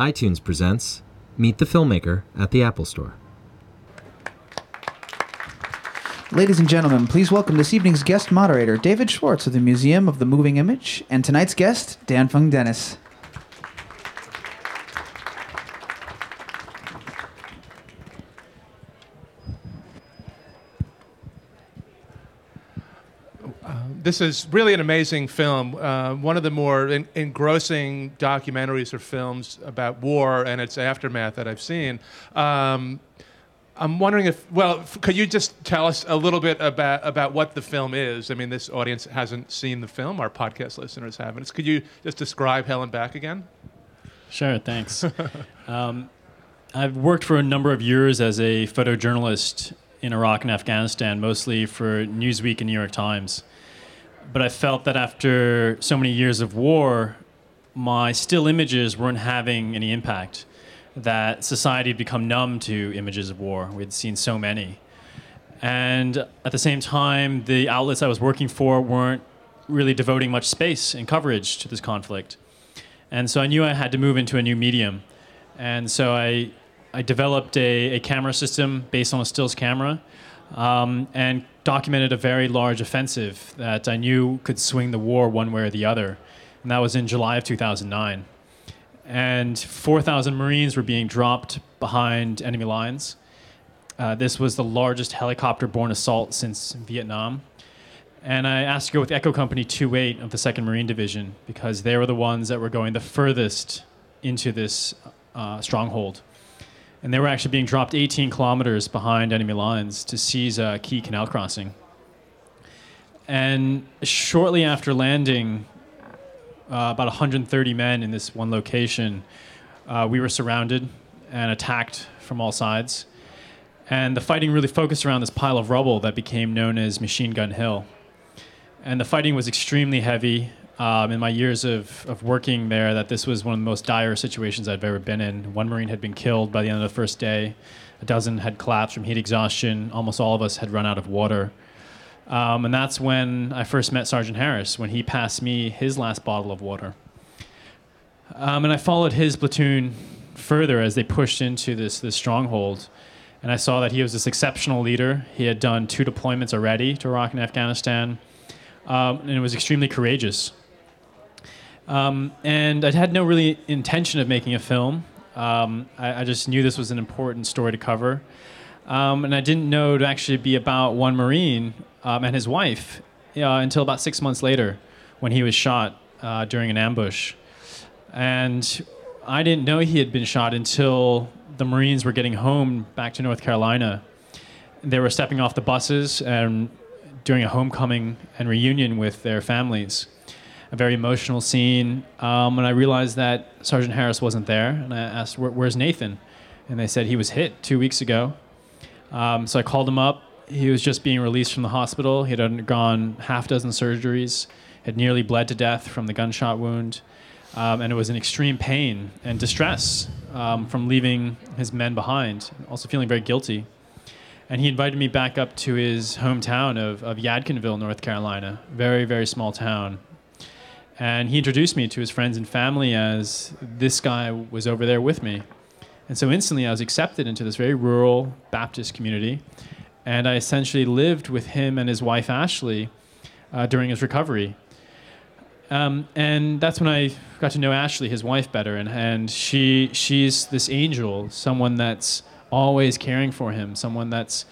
iTunes 0.00 0.42
presents 0.42 1.02
Meet 1.36 1.58
the 1.58 1.66
Filmmaker 1.66 2.22
at 2.34 2.52
the 2.52 2.62
Apple 2.62 2.86
Store. 2.86 3.12
Ladies 6.32 6.58
and 6.58 6.66
gentlemen, 6.66 7.06
please 7.06 7.30
welcome 7.30 7.58
this 7.58 7.74
evening's 7.74 8.02
guest 8.02 8.32
moderator, 8.32 8.78
David 8.78 9.10
Schwartz 9.10 9.46
of 9.46 9.52
the 9.52 9.60
Museum 9.60 10.08
of 10.08 10.18
the 10.18 10.24
Moving 10.24 10.56
Image, 10.56 11.04
and 11.10 11.22
tonight's 11.22 11.52
guest, 11.52 11.98
Danfung 12.06 12.50
Dennis. 12.50 12.96
This 24.10 24.20
is 24.20 24.48
really 24.50 24.74
an 24.74 24.80
amazing 24.80 25.28
film. 25.28 25.76
Uh, 25.76 26.16
one 26.16 26.36
of 26.36 26.42
the 26.42 26.50
more 26.50 26.88
en- 26.88 27.06
engrossing 27.14 28.10
documentaries 28.18 28.92
or 28.92 28.98
films 28.98 29.60
about 29.64 30.02
war 30.02 30.44
and 30.44 30.60
its 30.60 30.78
aftermath 30.78 31.36
that 31.36 31.46
I've 31.46 31.60
seen. 31.60 32.00
Um, 32.34 32.98
I'm 33.76 34.00
wondering 34.00 34.26
if, 34.26 34.50
well, 34.50 34.80
f- 34.80 35.00
could 35.00 35.14
you 35.16 35.28
just 35.28 35.62
tell 35.62 35.86
us 35.86 36.04
a 36.08 36.16
little 36.16 36.40
bit 36.40 36.56
about, 36.60 37.06
about 37.06 37.34
what 37.34 37.54
the 37.54 37.62
film 37.62 37.94
is? 37.94 38.32
I 38.32 38.34
mean, 38.34 38.50
this 38.50 38.68
audience 38.68 39.04
hasn't 39.04 39.52
seen 39.52 39.80
the 39.80 39.86
film, 39.86 40.18
our 40.18 40.28
podcast 40.28 40.76
listeners 40.76 41.16
haven't. 41.16 41.54
Could 41.54 41.68
you 41.68 41.80
just 42.02 42.18
describe 42.18 42.66
Hell 42.66 42.82
and 42.82 42.90
Back 42.90 43.14
Again? 43.14 43.44
Sure, 44.28 44.58
thanks. 44.58 45.04
um, 45.68 46.10
I've 46.74 46.96
worked 46.96 47.22
for 47.22 47.36
a 47.36 47.44
number 47.44 47.72
of 47.72 47.80
years 47.80 48.20
as 48.20 48.40
a 48.40 48.66
photojournalist 48.66 49.72
in 50.02 50.12
Iraq 50.12 50.42
and 50.42 50.50
Afghanistan, 50.50 51.20
mostly 51.20 51.64
for 51.64 52.04
Newsweek 52.06 52.60
and 52.60 52.66
New 52.66 52.72
York 52.72 52.90
Times 52.90 53.44
but 54.32 54.42
I 54.42 54.48
felt 54.48 54.84
that 54.84 54.96
after 54.96 55.76
so 55.80 55.96
many 55.96 56.10
years 56.10 56.40
of 56.40 56.54
war, 56.54 57.16
my 57.74 58.12
still 58.12 58.46
images 58.46 58.96
weren't 58.96 59.18
having 59.18 59.74
any 59.74 59.92
impact. 59.92 60.44
That 60.96 61.44
society 61.44 61.90
had 61.90 61.96
become 61.96 62.28
numb 62.28 62.58
to 62.60 62.92
images 62.94 63.30
of 63.30 63.40
war. 63.40 63.70
We'd 63.72 63.92
seen 63.92 64.16
so 64.16 64.38
many. 64.38 64.78
And 65.62 66.26
at 66.44 66.52
the 66.52 66.58
same 66.58 66.80
time, 66.80 67.44
the 67.44 67.68
outlets 67.68 68.02
I 68.02 68.08
was 68.08 68.20
working 68.20 68.48
for 68.48 68.80
weren't 68.80 69.22
really 69.68 69.94
devoting 69.94 70.30
much 70.30 70.48
space 70.48 70.94
and 70.94 71.06
coverage 71.06 71.58
to 71.58 71.68
this 71.68 71.80
conflict. 71.80 72.36
And 73.10 73.30
so 73.30 73.40
I 73.40 73.46
knew 73.46 73.64
I 73.64 73.74
had 73.74 73.92
to 73.92 73.98
move 73.98 74.16
into 74.16 74.36
a 74.36 74.42
new 74.42 74.56
medium. 74.56 75.02
And 75.58 75.90
so 75.90 76.14
I, 76.14 76.50
I 76.92 77.02
developed 77.02 77.56
a, 77.56 77.96
a 77.96 78.00
camera 78.00 78.32
system 78.32 78.86
based 78.90 79.12
on 79.12 79.20
a 79.20 79.24
stills 79.24 79.54
camera 79.54 80.00
um, 80.54 81.08
and 81.14 81.44
documented 81.64 82.12
a 82.12 82.16
very 82.16 82.48
large 82.48 82.80
offensive 82.80 83.54
that 83.56 83.88
I 83.88 83.96
knew 83.96 84.38
could 84.44 84.58
swing 84.58 84.90
the 84.90 84.98
war 84.98 85.28
one 85.28 85.52
way 85.52 85.62
or 85.62 85.70
the 85.70 85.84
other. 85.84 86.18
And 86.62 86.70
that 86.70 86.78
was 86.78 86.96
in 86.96 87.06
July 87.06 87.36
of 87.36 87.44
2009. 87.44 88.24
And 89.06 89.58
4,000 89.58 90.34
Marines 90.34 90.76
were 90.76 90.82
being 90.82 91.06
dropped 91.06 91.58
behind 91.80 92.42
enemy 92.42 92.64
lines. 92.64 93.16
Uh, 93.98 94.14
this 94.14 94.38
was 94.38 94.56
the 94.56 94.64
largest 94.64 95.12
helicopter 95.12 95.66
borne 95.66 95.90
assault 95.90 96.32
since 96.32 96.72
Vietnam. 96.72 97.42
And 98.22 98.46
I 98.46 98.62
asked 98.62 98.88
to 98.88 98.92
go 98.92 99.00
with 99.00 99.10
Echo 99.10 99.32
Company 99.32 99.64
28 99.64 100.20
of 100.20 100.30
the 100.30 100.36
2nd 100.36 100.64
Marine 100.64 100.86
Division 100.86 101.34
because 101.46 101.82
they 101.82 101.96
were 101.96 102.06
the 102.06 102.14
ones 102.14 102.48
that 102.48 102.60
were 102.60 102.68
going 102.68 102.92
the 102.92 103.00
furthest 103.00 103.84
into 104.22 104.52
this 104.52 104.94
uh, 105.34 105.60
stronghold 105.60 106.20
and 107.02 107.12
they 107.12 107.18
were 107.18 107.28
actually 107.28 107.50
being 107.50 107.64
dropped 107.64 107.94
18 107.94 108.30
kilometers 108.30 108.88
behind 108.88 109.32
enemy 109.32 109.54
lines 109.54 110.04
to 110.04 110.18
seize 110.18 110.58
a 110.58 110.78
key 110.82 111.00
canal 111.00 111.26
crossing. 111.26 111.74
And 113.26 113.86
shortly 114.02 114.64
after 114.64 114.92
landing, 114.92 115.66
uh, 116.70 116.90
about 116.92 117.06
130 117.06 117.74
men 117.74 118.02
in 118.02 118.10
this 118.10 118.34
one 118.34 118.50
location, 118.50 119.22
uh, 119.86 120.06
we 120.10 120.20
were 120.20 120.28
surrounded 120.28 120.88
and 121.30 121.50
attacked 121.50 122.06
from 122.18 122.40
all 122.40 122.52
sides. 122.52 123.06
And 123.88 124.16
the 124.16 124.20
fighting 124.20 124.52
really 124.52 124.68
focused 124.68 125.04
around 125.06 125.20
this 125.20 125.30
pile 125.30 125.58
of 125.58 125.70
rubble 125.70 126.00
that 126.00 126.14
became 126.14 126.54
known 126.54 126.78
as 126.78 127.00
Machine 127.00 127.32
Gun 127.32 127.50
Hill. 127.50 127.84
And 128.84 129.00
the 129.00 129.04
fighting 129.04 129.34
was 129.34 129.48
extremely 129.48 130.00
heavy 130.00 130.50
um, 130.80 131.12
in 131.12 131.20
my 131.20 131.28
years 131.28 131.66
of, 131.66 132.06
of 132.08 132.22
working 132.22 132.70
there 132.70 132.94
that 132.94 133.08
this 133.08 133.26
was 133.26 133.44
one 133.44 133.52
of 133.52 133.60
the 133.60 133.64
most 133.64 133.84
dire 133.84 134.16
situations 134.16 134.66
I've 134.66 134.82
ever 134.82 134.98
been 134.98 135.20
in. 135.20 135.52
One 135.52 135.68
Marine 135.68 135.88
had 135.88 136.00
been 136.00 136.14
killed 136.14 136.50
by 136.50 136.62
the 136.62 136.70
end 136.70 136.82
of 136.82 136.88
the 136.88 136.94
first 136.94 137.18
day, 137.18 137.54
a 138.00 138.06
dozen 138.06 138.38
had 138.38 138.56
collapsed 138.56 138.94
from 138.94 139.04
heat 139.04 139.18
exhaustion, 139.18 139.90
almost 139.92 140.20
all 140.20 140.34
of 140.34 140.40
us 140.40 140.56
had 140.56 140.70
run 140.70 140.86
out 140.86 140.96
of 140.96 141.06
water. 141.06 141.52
Um, 142.28 142.64
and 142.64 142.72
that's 142.72 142.98
when 142.98 143.52
I 143.52 143.64
first 143.64 143.92
met 143.92 144.08
Sergeant 144.08 144.38
Harris, 144.38 144.78
when 144.78 144.88
he 144.88 145.02
passed 145.02 145.42
me 145.42 145.68
his 145.68 145.98
last 145.98 146.24
bottle 146.24 146.50
of 146.50 146.62
water. 146.62 146.94
Um, 148.34 148.64
and 148.64 148.72
I 148.72 148.78
followed 148.78 149.12
his 149.12 149.36
platoon 149.36 149.92
further 150.34 150.80
as 150.80 150.94
they 150.94 151.04
pushed 151.04 151.42
into 151.42 151.76
this, 151.76 152.00
this 152.00 152.16
stronghold. 152.16 152.88
And 153.42 153.52
I 153.52 153.56
saw 153.56 153.80
that 153.80 153.92
he 153.92 154.00
was 154.00 154.14
this 154.14 154.26
exceptional 154.26 154.80
leader. 154.80 155.26
He 155.34 155.44
had 155.44 155.60
done 155.60 155.86
two 155.86 156.06
deployments 156.06 156.54
already 156.54 156.96
to 156.96 157.08
Iraq 157.08 157.32
and 157.32 157.40
Afghanistan, 157.40 158.18
um, 158.86 159.18
and 159.20 159.30
it 159.30 159.40
was 159.40 159.54
extremely 159.54 159.88
courageous. 159.88 160.52
Um, 161.90 162.30
and 162.44 162.84
I 162.84 162.92
had 162.92 163.12
no 163.12 163.24
really 163.24 163.58
intention 163.66 164.20
of 164.20 164.28
making 164.28 164.54
a 164.54 164.60
film. 164.60 165.04
Um, 165.34 165.90
I, 165.98 166.20
I, 166.20 166.24
just 166.24 166.48
knew 166.48 166.62
this 166.62 166.78
was 166.78 166.92
an 166.92 166.98
important 166.98 167.48
story 167.48 167.72
to 167.72 167.78
cover. 167.78 168.22
Um, 168.86 169.24
and 169.24 169.34
I 169.34 169.40
didn't 169.40 169.68
know 169.68 169.98
to 169.98 170.06
actually 170.06 170.36
be 170.36 170.54
about 170.54 170.92
one 170.92 171.16
Marine 171.16 171.74
um, 172.04 172.22
and 172.22 172.32
his 172.32 172.46
wife 172.46 173.02
uh, 173.36 173.42
until 173.42 173.82
about 173.82 174.00
six 174.00 174.22
months 174.22 174.40
later 174.40 174.78
when 175.18 175.32
he 175.32 175.42
was 175.42 175.52
shot 175.52 176.00
uh, 176.22 176.44
during 176.44 176.70
an 176.70 176.76
ambush. 176.76 177.34
And 178.12 178.86
I 179.26 179.42
didn't 179.42 179.64
know 179.64 179.80
he 179.80 179.98
had 179.98 180.12
been 180.12 180.24
shot 180.24 180.54
until 180.54 181.28
the 181.56 181.64
Marines 181.64 182.04
were 182.04 182.12
getting 182.12 182.34
home 182.34 182.86
back 182.94 183.14
to 183.14 183.22
North 183.22 183.40
Carolina. 183.40 184.04
They 184.84 185.00
were 185.00 185.10
stepping 185.10 185.40
off 185.40 185.56
the 185.56 185.60
buses 185.60 186.22
and 186.22 186.70
doing 187.24 187.42
a 187.42 187.48
homecoming 187.48 188.16
and 188.38 188.48
reunion 188.48 188.96
with 188.96 189.24
their 189.24 189.40
families 189.40 190.06
a 190.72 190.76
very 190.76 190.94
emotional 190.94 191.40
scene. 191.40 192.04
Um, 192.20 192.58
and 192.58 192.66
I 192.66 192.70
realized 192.70 193.16
that 193.16 193.52
Sergeant 193.62 193.94
Harris 193.94 194.22
wasn't 194.22 194.46
there, 194.46 194.70
and 194.70 194.94
I 194.94 194.98
asked, 194.98 195.38
Where, 195.38 195.50
"Where's 195.50 195.76
Nathan?" 195.76 196.18
And 196.68 196.78
they 196.78 196.86
said 196.86 197.06
he 197.06 197.16
was 197.16 197.30
hit 197.30 197.62
two 197.62 197.78
weeks 197.78 198.00
ago. 198.00 198.34
Um, 199.10 199.46
so 199.46 199.58
I 199.58 199.62
called 199.62 199.88
him 199.88 199.98
up. 199.98 200.22
He 200.46 200.70
was 200.70 200.82
just 200.82 201.02
being 201.02 201.20
released 201.20 201.52
from 201.52 201.62
the 201.62 201.68
hospital. 201.70 202.24
He 202.24 202.30
had 202.30 202.40
undergone 202.40 203.16
half 203.20 203.48
dozen 203.48 203.70
surgeries, 203.70 204.46
had 204.84 204.96
nearly 204.96 205.22
bled 205.22 205.48
to 205.48 205.54
death 205.54 205.88
from 205.88 206.06
the 206.06 206.12
gunshot 206.12 206.58
wound, 206.58 207.00
um, 207.56 207.80
and 207.80 207.92
it 207.92 207.96
was 207.96 208.10
in 208.10 208.16
extreme 208.16 208.58
pain 208.58 209.10
and 209.24 209.38
distress 209.38 210.08
um, 210.32 210.66
from 210.66 210.88
leaving 210.88 211.36
his 211.56 211.72
men 211.72 211.94
behind, 211.94 212.50
also 212.68 212.88
feeling 212.88 213.08
very 213.08 213.20
guilty. 213.20 213.66
And 214.48 214.60
he 214.60 214.66
invited 214.66 214.98
me 214.98 215.06
back 215.06 215.38
up 215.38 215.54
to 215.58 215.74
his 215.74 216.16
hometown 216.16 216.76
of, 216.76 217.04
of 217.04 217.18
Yadkinville, 217.18 217.78
North 217.78 218.00
Carolina, 218.00 218.60
very, 218.72 219.04
very 219.04 219.26
small 219.26 219.52
town. 219.52 219.98
And 221.00 221.30
he 221.30 221.38
introduced 221.38 221.76
me 221.76 221.88
to 221.88 221.98
his 221.98 222.10
friends 222.10 222.36
and 222.36 222.46
family 222.46 222.94
as 222.94 223.54
this 223.62 224.02
guy 224.02 224.30
was 224.30 224.66
over 224.66 224.84
there 224.84 225.00
with 225.00 225.22
me. 225.22 225.42
And 226.10 226.18
so 226.18 226.30
instantly 226.30 226.66
I 226.66 226.70
was 226.70 226.82
accepted 226.82 227.26
into 227.26 227.42
this 227.42 227.56
very 227.56 227.74
rural 227.74 228.36
Baptist 228.50 228.92
community. 228.92 229.40
And 230.04 230.28
I 230.28 230.36
essentially 230.36 230.84
lived 230.84 231.30
with 231.30 231.46
him 231.46 231.78
and 231.78 231.88
his 231.88 232.02
wife, 232.02 232.28
Ashley, 232.28 232.90
uh, 233.50 233.64
during 233.64 233.88
his 233.88 234.02
recovery. 234.02 234.56
Um, 235.70 236.06
and 236.14 236.60
that's 236.60 236.80
when 236.80 236.88
I 236.88 237.12
got 237.38 237.52
to 237.52 237.58
know 237.58 237.72
Ashley, 237.72 238.10
his 238.10 238.22
wife, 238.22 238.52
better. 238.52 238.76
And, 238.76 238.88
and 238.88 239.30
she, 239.30 239.88
she's 239.94 240.46
this 240.46 240.68
angel, 240.68 241.30
someone 241.30 241.76
that's 241.76 242.24
always 242.50 242.98
caring 242.98 243.30
for 243.30 243.52
him, 243.52 243.74
someone 243.74 244.10
that's, 244.10 244.44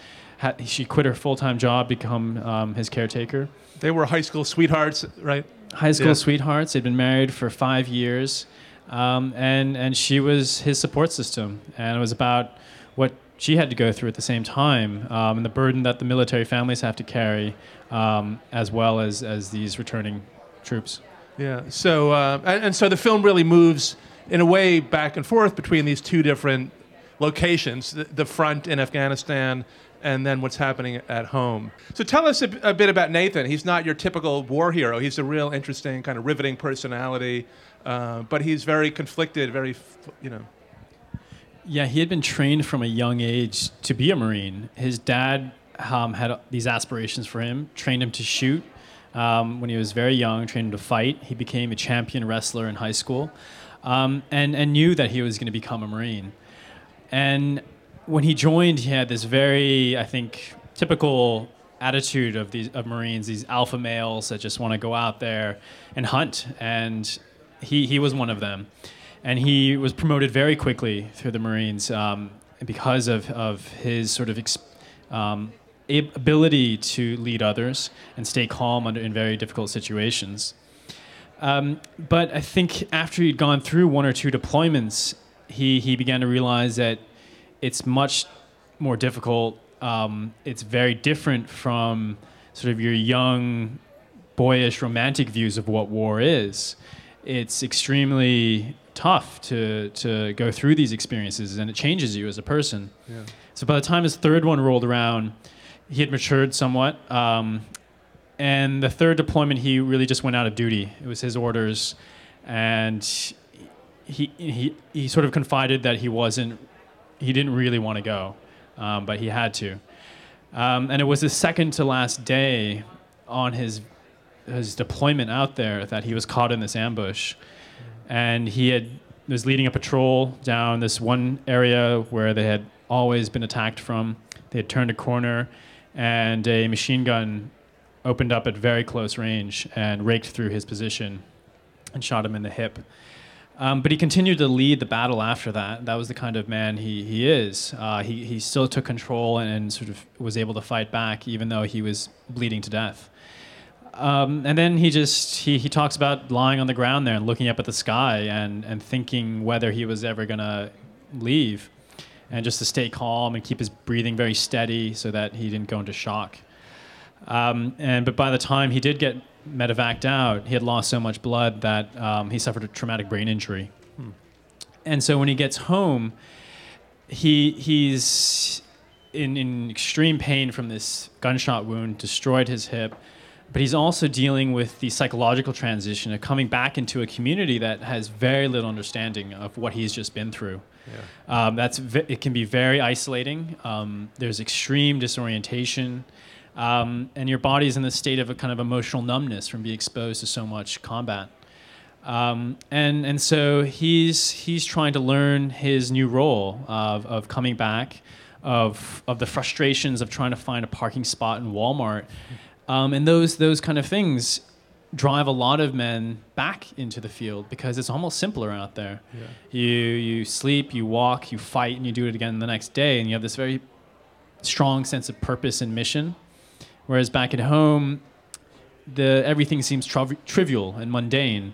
she 0.65 0.87
quit 0.87 1.05
her 1.05 1.15
full 1.15 1.37
time 1.37 1.59
job, 1.59 1.89
become 1.89 2.39
um, 2.39 2.75
his 2.75 2.89
caretaker. 2.89 3.51
They 3.81 3.91
were 3.91 4.07
high 4.07 4.23
school 4.23 4.45
sweethearts, 4.45 5.05
right? 5.21 5.45
High 5.75 5.93
school 5.93 6.09
yeah. 6.09 6.15
sweethearts. 6.15 6.73
They'd 6.73 6.83
been 6.83 6.97
married 6.97 7.33
for 7.33 7.51
five 7.51 7.89
years, 7.89 8.47
um, 8.89 9.33
and 9.37 9.77
and 9.77 9.97
she 9.97 10.21
was 10.21 10.61
his 10.61 10.79
support 10.79 11.13
system. 11.13 11.61
And 11.77 11.97
it 11.97 12.01
was 12.01 12.13
about 12.13 12.53
what 12.95 13.13
she 13.37 13.57
had 13.57 13.71
to 13.71 13.77
go 13.77 13.93
through 13.93 14.09
at 14.09 14.15
the 14.15 14.23
same 14.23 14.43
time, 14.43 15.07
um, 15.11 15.39
and 15.39 15.45
the 15.45 15.51
burden 15.51 15.83
that 15.85 15.99
the 15.99 16.05
military 16.05 16.45
families 16.45 16.81
have 16.81 16.97
to 16.97 17.05
carry, 17.05 17.55
um, 17.91 18.41
as 18.53 18.73
well 18.73 19.01
as 19.01 19.23
as 19.23 19.51
these 19.51 19.79
returning 19.79 20.23
troops. 20.65 21.01
Yeah. 21.37 21.63
So 21.69 22.13
uh, 22.13 22.41
and, 22.45 22.65
and 22.65 22.77
so 22.77 22.89
the 22.89 22.97
film 22.97 23.23
really 23.23 23.45
moves 23.45 23.97
in 24.29 24.41
a 24.41 24.47
way 24.47 24.81
back 24.81 25.17
and 25.17 25.25
forth 25.25 25.55
between 25.55 25.85
these 25.85 26.01
two 26.01 26.23
different 26.23 26.73
locations: 27.19 27.93
the, 27.93 28.05
the 28.05 28.25
front 28.25 28.67
in 28.67 28.81
Afghanistan 28.81 29.65
and 30.03 30.27
then 30.27 30.41
what's 30.41 30.57
happening 30.57 31.01
at 31.09 31.27
home. 31.27 31.71
So 31.95 32.05
tell 32.05 32.27
us 32.27 32.43
a, 32.43 32.51
a, 32.63 32.75
bit 32.75 32.89
about 32.89 33.11
Nathan. 33.11 33.47
He's 33.47 33.65
not 33.65 33.85
your 33.85 33.95
typical 33.95 34.43
war 34.43 34.73
hero. 34.73 34.99
He's 34.99 35.19
a 35.19 35.25
real 35.25 35.51
interesting, 35.53 36.03
kind 36.03 36.19
of 36.19 36.27
riveting 36.27 36.57
personality, 36.57 37.47
uh, 37.85 38.23
but 38.23 38.43
he's 38.43 38.65
very 38.65 38.91
conflicted, 38.91 39.53
very, 39.53 39.75
you 40.23 40.31
know. 40.31 40.45
Yeah, 41.65 41.87
he 41.87 42.01
had 42.01 42.09
been 42.09 42.23
trained 42.23 42.65
from 42.65 42.83
a 42.83 42.87
young 42.87 43.21
age 43.21 43.71
to 43.83 43.95
be 43.95 44.11
a 44.11 44.17
Marine. 44.17 44.71
His 44.75 44.99
dad 44.99 45.53
um, 45.79 46.15
had 46.15 46.39
these 46.51 46.67
aspirations 46.67 47.27
for 47.27 47.41
him, 47.41 47.71
trained 47.75 48.03
him 48.03 48.11
to 48.13 48.23
shoot. 48.23 48.63
Um, 49.15 49.61
when 49.61 49.71
he 49.71 49.77
was 49.77 49.93
very 49.93 50.15
young, 50.15 50.47
trained 50.47 50.67
him 50.67 50.73
to 50.73 50.79
fight. 50.79 51.23
He 51.23 51.35
became 51.35 51.73
a 51.73 51.75
champion 51.75 52.27
wrestler 52.27 52.69
in 52.69 52.77
high 52.77 52.93
school. 52.93 53.31
um, 53.83 54.23
and 54.31 54.55
and 54.57 54.73
knew 54.73 54.95
that 54.95 55.11
he 55.11 55.23
was 55.23 55.39
going 55.39 55.47
to 55.47 55.53
become 55.53 55.83
a 55.83 55.89
Marine. 55.89 56.33
And 57.11 57.63
when 58.09 58.25
he 58.25 58.35
joined, 58.35 58.81
he 58.81 58.91
had 58.91 59.09
this 59.09 59.25
very, 59.25 59.97
I 59.97 60.05
think, 60.05 60.55
typical 60.75 61.49
attitude 61.81 62.35
of 62.35 62.51
these 62.51 62.69
of 62.71 62.87
Marines, 62.87 63.27
these 63.27 63.45
alpha 63.49 63.79
males 63.79 64.31
that 64.31 64.41
just 64.41 64.59
want 64.59 64.73
to 64.73 64.79
go 64.79 64.95
out 64.95 65.21
there 65.21 65.59
and 65.95 66.07
hunt. 66.07 66.47
And 66.59 67.19
he 67.61 67.87
he 67.87 67.99
was 67.99 68.15
one 68.15 68.31
of 68.31 68.41
them, 68.41 68.67
and 69.23 69.39
he 69.39 69.77
was 69.77 69.93
promoted 69.93 70.31
very 70.31 70.57
quickly 70.57 71.11
through 71.15 71.33
the 71.33 71.39
Marines 71.39 71.91
um, 71.91 72.31
because 72.65 73.09
of 73.09 73.31
of 73.31 73.69
his 73.69 74.11
sort 74.11 74.29
of. 74.29 74.41
Um, 75.11 75.53
ability 75.91 76.77
to 76.77 77.17
lead 77.17 77.43
others 77.43 77.89
and 78.15 78.27
stay 78.27 78.47
calm 78.47 78.87
under 78.87 79.01
in 79.01 79.11
very 79.11 79.39
difficult 79.39 79.71
situations. 79.71 80.53
Um, 81.41 81.81
but 81.99 82.31
I 82.35 82.43
think 82.43 82.87
after 82.93 83.23
he'd 83.23 83.39
gone 83.39 83.63
through 83.63 83.89
one 83.89 84.05
or 84.05 84.13
two 84.13 84.31
deployments, 84.31 85.15
he 85.49 85.81
he 85.81 85.97
began 85.97 86.21
to 86.21 86.27
realize 86.27 86.77
that 86.77 86.99
it's 87.61 87.87
much 87.87 88.27
more 88.79 88.97
difficult. 88.97 89.59
Um, 89.81 90.35
it's 90.45 90.63
very 90.63 90.95
different 90.95 91.49
from 91.49 92.19
sort 92.53 92.73
of 92.73 92.81
your 92.81 92.93
young, 92.93 93.79
boyish, 94.37 94.83
romantic 94.83 95.29
views 95.29 95.59
of 95.59 95.69
what 95.69 95.89
war 95.89 96.21
is. 96.21 96.77
It's 97.25 97.63
extremely 97.63 98.77
tough 98.95 99.41
to 99.43 99.91
to 99.91 100.33
go 100.35 100.51
through 100.51 100.75
these 100.75 100.93
experiences, 100.93 101.59
and 101.59 101.71
it 101.71 101.77
changes 101.77 102.17
you 102.17 102.27
as 102.27 102.39
a 102.39 102.43
person. 102.43 102.91
Yeah. 103.09 103.25
So 103.55 103.67
by 103.67 103.75
the 103.75 103.81
time 103.81 104.03
his 104.03 104.17
third 104.17 104.45
one 104.45 104.61
rolled 104.61 104.85
around, 104.85 105.33
he 105.89 106.01
had 106.01 106.11
matured 106.11 106.55
somewhat. 106.55 106.99
Um, 107.11 107.67
and 108.39 108.83
the 108.83 108.91
third 108.91 109.17
deployment, 109.17 109.61
he 109.61 109.81
really 109.81 110.07
just 110.07 110.23
went 110.23 110.37
out 110.37 110.47
of 110.47 110.55
duty. 110.55 110.93
It 111.03 111.07
was 111.07 111.21
his 111.21 111.37
orders, 111.37 111.97
and 112.47 113.05
he 114.05 114.33
he 114.37 114.77
he 114.93 115.09
sort 115.09 115.27
of 115.27 115.33
confided 115.33 115.83
that 115.83 115.97
he 115.99 116.09
wasn't, 116.09 116.59
he 117.19 117.33
didn't 117.33 117.55
really 117.55 117.79
want 117.79 117.97
to 117.97 118.03
go, 118.03 118.37
um, 118.77 119.07
but 119.07 119.19
he 119.19 119.29
had 119.29 119.55
to. 119.55 119.79
Um, 120.53 120.91
and 120.91 121.01
it 121.03 121.05
was 121.05 121.21
the 121.21 121.29
second 121.29 121.73
to 121.75 121.85
last 121.85 122.25
day 122.25 122.85
on 123.27 123.53
his 123.53 123.81
his 124.47 124.75
deployment 124.75 125.31
out 125.31 125.57
there 125.57 125.85
that 125.85 126.05
he 126.05 126.15
was 126.15 126.25
caught 126.25 126.51
in 126.51 126.61
this 126.61 126.75
ambush, 126.75 127.35
and 128.09 128.49
he 128.49 128.69
had 128.69 128.89
was 129.29 129.45
leading 129.45 129.67
a 129.67 129.71
patrol 129.71 130.29
down 130.43 130.81
this 130.81 131.01
one 131.01 131.39
area 131.47 132.01
where 132.09 132.33
they 132.33 132.45
had 132.45 132.65
always 132.89 133.29
been 133.29 133.43
attacked 133.43 133.79
from. 133.79 134.17
They 134.51 134.61
had 134.61 134.69
turned 134.71 134.91
a 134.91 134.95
corner, 134.95 135.49
and 135.95 136.47
a 136.49 136.67
machine 136.69 137.05
gun 137.05 137.51
opened 138.05 138.33
up 138.33 138.47
at 138.47 138.57
very 138.57 138.85
close 138.85 139.19
range 139.19 139.69
and 139.77 140.07
raked 140.07 140.27
through 140.27 140.49
his 140.49 140.65
position 140.65 141.23
and 141.93 142.03
shot 142.03 142.25
him 142.25 142.35
in 142.35 142.43
the 142.43 142.51
hip. 142.51 142.79
Um, 143.59 143.83
but 143.83 143.91
he 143.91 143.99
continued 143.99 144.39
to 144.39 144.47
lead 144.47 144.79
the 144.79 144.87
battle 144.87 145.21
after 145.21 145.51
that. 145.51 145.85
That 145.85 145.97
was 145.97 146.07
the 146.07 146.15
kind 146.15 146.37
of 146.37 146.49
man 146.49 146.77
he, 146.77 147.03
he 147.03 147.29
is. 147.29 147.75
Uh, 147.77 148.05
he, 148.05 148.25
he 148.25 148.39
still 148.39 148.69
took 148.69 148.85
control 148.85 149.39
and, 149.39 149.51
and 149.51 149.73
sort 149.73 149.91
of 149.91 150.07
was 150.19 150.37
able 150.37 150.55
to 150.55 150.61
fight 150.61 150.93
back, 150.93 151.27
even 151.27 151.49
though 151.49 151.65
he 151.65 151.83
was 151.83 152.09
bleeding 152.31 152.61
to 152.63 152.71
death. 152.71 153.11
Um, 153.95 154.47
and 154.47 154.57
then 154.57 154.79
he 154.79 154.91
just 154.91 155.39
he, 155.39 155.59
he 155.59 155.69
talks 155.69 155.97
about 155.97 156.31
lying 156.31 156.61
on 156.61 156.69
the 156.69 156.75
ground 156.75 157.05
there 157.05 157.17
and 157.17 157.27
looking 157.27 157.49
up 157.49 157.59
at 157.59 157.65
the 157.65 157.73
sky 157.73 158.19
and, 158.19 158.65
and 158.65 158.81
thinking 158.81 159.45
whether 159.45 159.73
he 159.73 159.85
was 159.87 160.05
ever 160.05 160.25
gonna 160.25 160.71
leave 161.15 161.69
and 162.31 162.45
just 162.45 162.61
to 162.61 162.65
stay 162.65 162.89
calm 162.89 163.35
and 163.35 163.43
keep 163.43 163.59
his 163.59 163.69
breathing 163.69 164.15
very 164.15 164.35
steady 164.35 164.95
so 164.95 165.11
that 165.11 165.35
he 165.35 165.51
didn't 165.51 165.69
go 165.69 165.81
into 165.81 165.93
shock. 165.93 166.39
Um, 167.27 167.75
and 167.79 168.05
but 168.05 168.15
by 168.15 168.31
the 168.31 168.39
time 168.39 168.71
he 168.71 168.79
did 168.79 169.01
get 169.01 169.17
medevaced 169.49 170.05
out, 170.05 170.47
he 170.47 170.55
had 170.55 170.63
lost 170.63 170.89
so 170.89 171.01
much 171.01 171.21
blood 171.23 171.61
that 171.61 171.95
um, 172.01 172.31
he 172.31 172.39
suffered 172.39 172.65
a 172.65 172.69
traumatic 172.69 173.09
brain 173.09 173.29
injury. 173.29 173.71
And 174.85 175.05
so 175.05 175.19
when 175.19 175.29
he 175.29 175.35
gets 175.35 175.57
home, 175.59 176.15
he 177.09 177.51
he's 177.53 178.63
in, 179.13 179.37
in 179.37 179.71
extreme 179.71 180.19
pain 180.19 180.51
from 180.51 180.69
this 180.69 181.11
gunshot 181.21 181.67
wound, 181.67 181.99
destroyed 181.99 182.49
his 182.49 182.69
hip. 182.69 182.95
But 183.53 183.61
he's 183.61 183.75
also 183.75 184.09
dealing 184.09 184.53
with 184.53 184.81
the 184.81 184.91
psychological 184.91 185.53
transition 185.55 186.13
of 186.13 186.21
coming 186.21 186.49
back 186.49 186.77
into 186.77 187.01
a 187.01 187.07
community 187.07 187.59
that 187.59 187.83
has 187.83 188.09
very 188.09 188.47
little 188.47 188.69
understanding 188.69 189.33
of 189.33 189.57
what 189.57 189.73
he's 189.73 189.93
just 189.93 190.15
been 190.15 190.31
through. 190.31 190.61
Um, 191.29 191.57
that's 191.57 191.79
it 191.79 192.21
can 192.21 192.33
be 192.33 192.45
very 192.45 192.81
isolating. 192.81 193.57
Um, 193.65 194.11
there's 194.19 194.41
extreme 194.41 194.99
disorientation, 194.99 196.05
um, 196.59 197.09
and 197.15 197.29
your 197.29 197.39
body's 197.39 197.77
in 197.77 197.83
this 197.83 197.95
state 197.95 198.19
of 198.19 198.29
a 198.29 198.35
kind 198.35 198.53
of 198.53 198.59
emotional 198.59 199.01
numbness 199.01 199.47
from 199.47 199.63
being 199.63 199.75
exposed 199.75 200.21
to 200.21 200.27
so 200.27 200.45
much 200.45 200.83
combat. 200.83 201.31
Um, 202.05 202.59
and 202.71 203.07
and 203.07 203.21
so 203.21 203.63
he's 203.63 204.31
he's 204.31 204.65
trying 204.65 204.93
to 204.95 205.01
learn 205.01 205.51
his 205.51 205.93
new 205.93 206.09
role 206.09 206.61
of, 206.67 207.07
of 207.07 207.29
coming 207.29 207.57
back, 207.57 208.03
of 208.43 209.03
of 209.07 209.21
the 209.21 209.27
frustrations 209.27 210.01
of 210.01 210.11
trying 210.11 210.31
to 210.31 210.37
find 210.37 210.65
a 210.65 210.69
parking 210.69 211.05
spot 211.05 211.41
in 211.41 211.53
Walmart, 211.53 212.07
um, 212.67 212.93
and 212.93 213.07
those 213.07 213.37
those 213.37 213.61
kind 213.61 213.79
of 213.79 213.87
things 213.87 214.41
drive 214.95 215.27
a 215.27 215.31
lot 215.31 215.61
of 215.61 215.75
men 215.75 216.19
back 216.35 216.67
into 216.79 216.99
the 216.99 217.11
field 217.11 217.47
because 217.51 217.77
it's 217.77 217.91
almost 217.91 218.19
simpler 218.19 218.51
out 218.51 218.75
there. 218.75 219.01
Yeah. 219.13 219.27
You 219.51 219.69
you 219.69 220.25
sleep, 220.25 220.75
you 220.75 220.87
walk, 220.87 221.31
you 221.31 221.39
fight, 221.39 221.77
and 221.77 221.87
you 221.87 221.93
do 221.93 222.07
it 222.07 222.15
again 222.15 222.39
the 222.39 222.47
next 222.47 222.73
day, 222.73 222.99
and 222.99 223.09
you 223.09 223.15
have 223.15 223.23
this 223.23 223.37
very 223.37 223.61
strong 224.43 224.85
sense 224.85 225.09
of 225.09 225.21
purpose 225.21 225.61
and 225.61 225.75
mission. 225.75 226.17
Whereas 226.89 227.11
back 227.11 227.35
at 227.35 227.41
home, 227.41 228.01
the 228.93 229.23
everything 229.25 229.61
seems 229.61 229.87
triv- 229.87 230.17
trivial 230.25 230.75
and 230.77 230.91
mundane, 230.91 231.53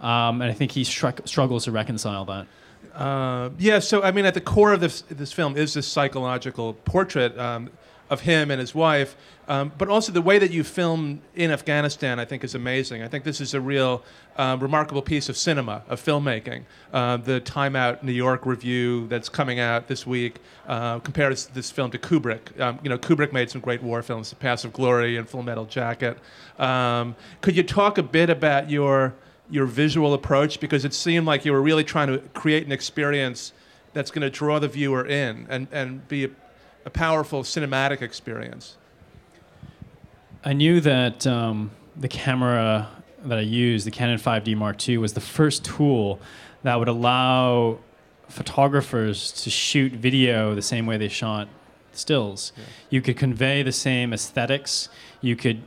um, 0.00 0.42
and 0.42 0.50
I 0.50 0.52
think 0.52 0.72
he 0.72 0.84
struggles 0.84 1.64
to 1.64 1.72
reconcile 1.72 2.26
that. 2.26 2.46
Uh, 2.94 3.48
yeah, 3.58 3.78
so 3.78 4.02
I 4.02 4.10
mean, 4.12 4.26
at 4.26 4.34
the 4.34 4.42
core 4.42 4.74
of 4.74 4.80
this 4.80 5.00
this 5.08 5.32
film 5.32 5.56
is 5.56 5.72
this 5.72 5.86
psychological 5.88 6.74
portrait. 6.74 7.36
Um, 7.38 7.70
of 8.10 8.20
him 8.20 8.50
and 8.50 8.60
his 8.60 8.74
wife, 8.74 9.16
um, 9.48 9.72
but 9.78 9.88
also 9.88 10.12
the 10.12 10.22
way 10.22 10.38
that 10.38 10.50
you 10.50 10.62
film 10.64 11.20
in 11.34 11.50
Afghanistan. 11.50 12.18
I 12.18 12.24
think 12.24 12.44
is 12.44 12.54
amazing. 12.54 13.02
I 13.02 13.08
think 13.08 13.24
this 13.24 13.40
is 13.40 13.54
a 13.54 13.60
real 13.60 14.02
uh, 14.36 14.56
remarkable 14.60 15.02
piece 15.02 15.28
of 15.28 15.36
cinema 15.36 15.82
of 15.88 16.02
filmmaking. 16.02 16.64
Uh, 16.92 17.16
the 17.16 17.40
Time 17.40 17.76
Out 17.76 18.04
New 18.04 18.12
York 18.12 18.46
review 18.46 19.06
that's 19.08 19.28
coming 19.28 19.58
out 19.58 19.88
this 19.88 20.06
week 20.06 20.36
uh, 20.66 20.98
compares 21.00 21.46
this 21.46 21.70
film 21.70 21.90
to 21.92 21.98
Kubrick. 21.98 22.58
Um, 22.60 22.78
you 22.82 22.90
know, 22.90 22.98
Kubrick 22.98 23.32
made 23.32 23.50
some 23.50 23.60
great 23.60 23.82
war 23.82 24.02
films, 24.02 24.30
The 24.30 24.36
Paths 24.36 24.64
of 24.64 24.72
Glory 24.72 25.16
and 25.16 25.28
Full 25.28 25.42
Metal 25.42 25.64
Jacket. 25.64 26.18
Um, 26.58 27.16
could 27.40 27.56
you 27.56 27.62
talk 27.62 27.98
a 27.98 28.02
bit 28.02 28.30
about 28.30 28.70
your 28.70 29.14
your 29.50 29.66
visual 29.66 30.14
approach 30.14 30.58
because 30.58 30.86
it 30.86 30.94
seemed 30.94 31.26
like 31.26 31.44
you 31.44 31.52
were 31.52 31.60
really 31.60 31.84
trying 31.84 32.08
to 32.08 32.18
create 32.32 32.64
an 32.64 32.72
experience 32.72 33.52
that's 33.92 34.10
going 34.10 34.22
to 34.22 34.30
draw 34.30 34.58
the 34.58 34.68
viewer 34.68 35.06
in 35.06 35.46
and, 35.48 35.68
and 35.70 36.06
be 36.08 36.28
a, 36.84 36.90
powerful 36.90 37.42
cinematic 37.42 38.02
experience. 38.02 38.76
I 40.44 40.52
knew 40.52 40.80
that 40.80 41.26
um, 41.26 41.70
the 41.96 42.08
camera 42.08 42.88
that 43.24 43.38
I 43.38 43.42
used, 43.42 43.86
the 43.86 43.90
Canon 43.90 44.18
5D 44.18 44.56
Mark 44.56 44.86
II, 44.88 44.98
was 44.98 45.14
the 45.14 45.20
first 45.20 45.64
tool 45.64 46.20
that 46.62 46.78
would 46.78 46.88
allow 46.88 47.78
photographers 48.28 49.32
to 49.32 49.50
shoot 49.50 49.92
video 49.92 50.54
the 50.54 50.62
same 50.62 50.86
way 50.86 50.96
they 50.96 51.08
shot 51.08 51.48
stills. 51.92 52.52
You 52.90 53.00
could 53.00 53.16
convey 53.16 53.62
the 53.62 53.72
same 53.72 54.12
aesthetics. 54.12 54.88
You 55.20 55.36
could 55.36 55.62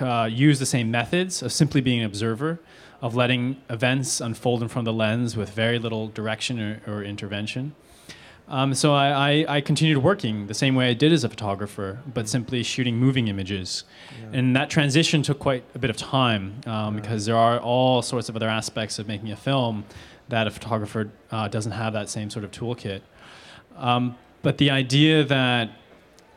uh, 0.00 0.28
use 0.30 0.58
the 0.58 0.66
same 0.66 0.90
methods 0.90 1.42
of 1.42 1.52
simply 1.52 1.80
being 1.80 2.00
an 2.00 2.06
observer, 2.06 2.60
of 3.00 3.14
letting 3.14 3.56
events 3.68 4.20
unfold 4.20 4.62
in 4.62 4.68
front 4.68 4.88
of 4.88 4.94
the 4.94 4.98
lens 4.98 5.36
with 5.36 5.50
very 5.50 5.78
little 5.78 6.08
direction 6.08 6.60
or, 6.60 6.80
or 6.86 7.02
intervention. 7.02 7.74
Um, 8.52 8.74
so 8.74 8.92
I, 8.92 9.08
I, 9.08 9.56
I 9.56 9.60
continued 9.62 10.02
working 10.02 10.46
the 10.46 10.52
same 10.52 10.74
way 10.74 10.90
I 10.90 10.92
did 10.92 11.10
as 11.10 11.24
a 11.24 11.28
photographer, 11.30 12.00
but 12.12 12.28
simply 12.28 12.62
shooting 12.62 12.96
moving 12.98 13.28
images. 13.28 13.84
And 14.30 14.54
that 14.54 14.68
transition 14.68 15.22
took 15.22 15.38
quite 15.38 15.64
a 15.74 15.78
bit 15.78 15.88
of 15.88 15.96
time 15.96 16.60
um, 16.66 16.94
because 16.94 17.24
there 17.24 17.36
are 17.36 17.58
all 17.58 18.02
sorts 18.02 18.28
of 18.28 18.36
other 18.36 18.50
aspects 18.50 18.98
of 18.98 19.08
making 19.08 19.32
a 19.32 19.36
film 19.36 19.84
that 20.28 20.46
a 20.46 20.50
photographer 20.50 21.10
uh, 21.30 21.48
doesn't 21.48 21.72
have 21.72 21.94
that 21.94 22.10
same 22.10 22.28
sort 22.28 22.44
of 22.44 22.50
toolkit. 22.50 23.00
Um, 23.76 24.16
but 24.42 24.58
the 24.58 24.70
idea 24.70 25.24
that 25.24 25.70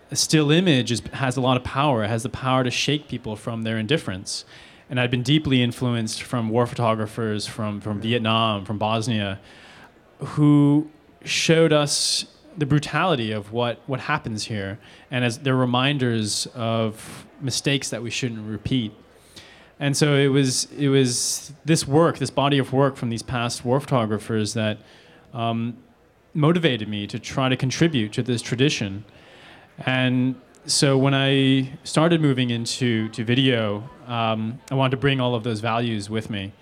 a 0.09 0.15
still 0.15 0.51
image 0.51 0.93
is, 0.93 1.01
has 1.11 1.35
a 1.35 1.41
lot 1.41 1.57
of 1.57 1.65
power, 1.65 2.05
it 2.05 2.07
has 2.07 2.23
the 2.23 2.29
power 2.29 2.63
to 2.63 2.71
shake 2.71 3.09
people 3.09 3.35
from 3.35 3.63
their 3.63 3.77
indifference. 3.77 4.45
And 4.89 5.01
I'd 5.01 5.11
been 5.11 5.23
deeply 5.23 5.61
influenced 5.61 6.23
from 6.23 6.47
war 6.47 6.65
photographers 6.65 7.45
from, 7.45 7.81
from 7.81 7.99
Vietnam, 7.99 8.63
from 8.63 8.77
Bosnia, 8.77 9.41
who 10.19 10.89
showed 11.25 11.73
us 11.73 12.25
the 12.57 12.65
brutality 12.65 13.31
of 13.31 13.51
what, 13.51 13.79
what 13.85 13.99
happens 13.99 14.45
here 14.45 14.79
and 15.11 15.25
as 15.25 15.39
they're 15.39 15.55
reminders 15.55 16.47
of 16.55 17.25
mistakes 17.41 17.89
that 17.89 18.01
we 18.01 18.09
shouldn't 18.09 18.47
repeat. 18.49 18.93
And 19.79 19.95
so 19.97 20.15
it 20.15 20.27
was 20.27 20.71
it 20.71 20.87
was 20.87 21.51
this 21.65 21.85
work, 21.85 22.17
this 22.17 22.29
body 22.29 22.59
of 22.59 22.71
work 22.71 22.95
from 22.95 23.09
these 23.09 23.23
past 23.23 23.65
war 23.65 23.81
photographers 23.81 24.53
that 24.53 24.77
um, 25.33 25.77
motivated 26.33 26.87
me 26.87 27.07
to 27.07 27.19
try 27.19 27.49
to 27.49 27.57
contribute 27.57 28.13
to 28.13 28.23
this 28.23 28.41
tradition. 28.41 29.03
And 29.79 30.35
so 30.65 30.97
when 30.97 31.13
I 31.13 31.77
started 31.83 32.21
moving 32.21 32.49
into 32.51 33.09
to 33.09 33.23
video, 33.25 33.89
um, 34.07 34.59
I 34.71 34.75
wanted 34.75 34.91
to 34.91 34.97
bring 34.97 35.19
all 35.19 35.35
of 35.35 35.43
those 35.43 35.59
values 35.59 36.09
with 36.09 36.29
me. 36.29 36.53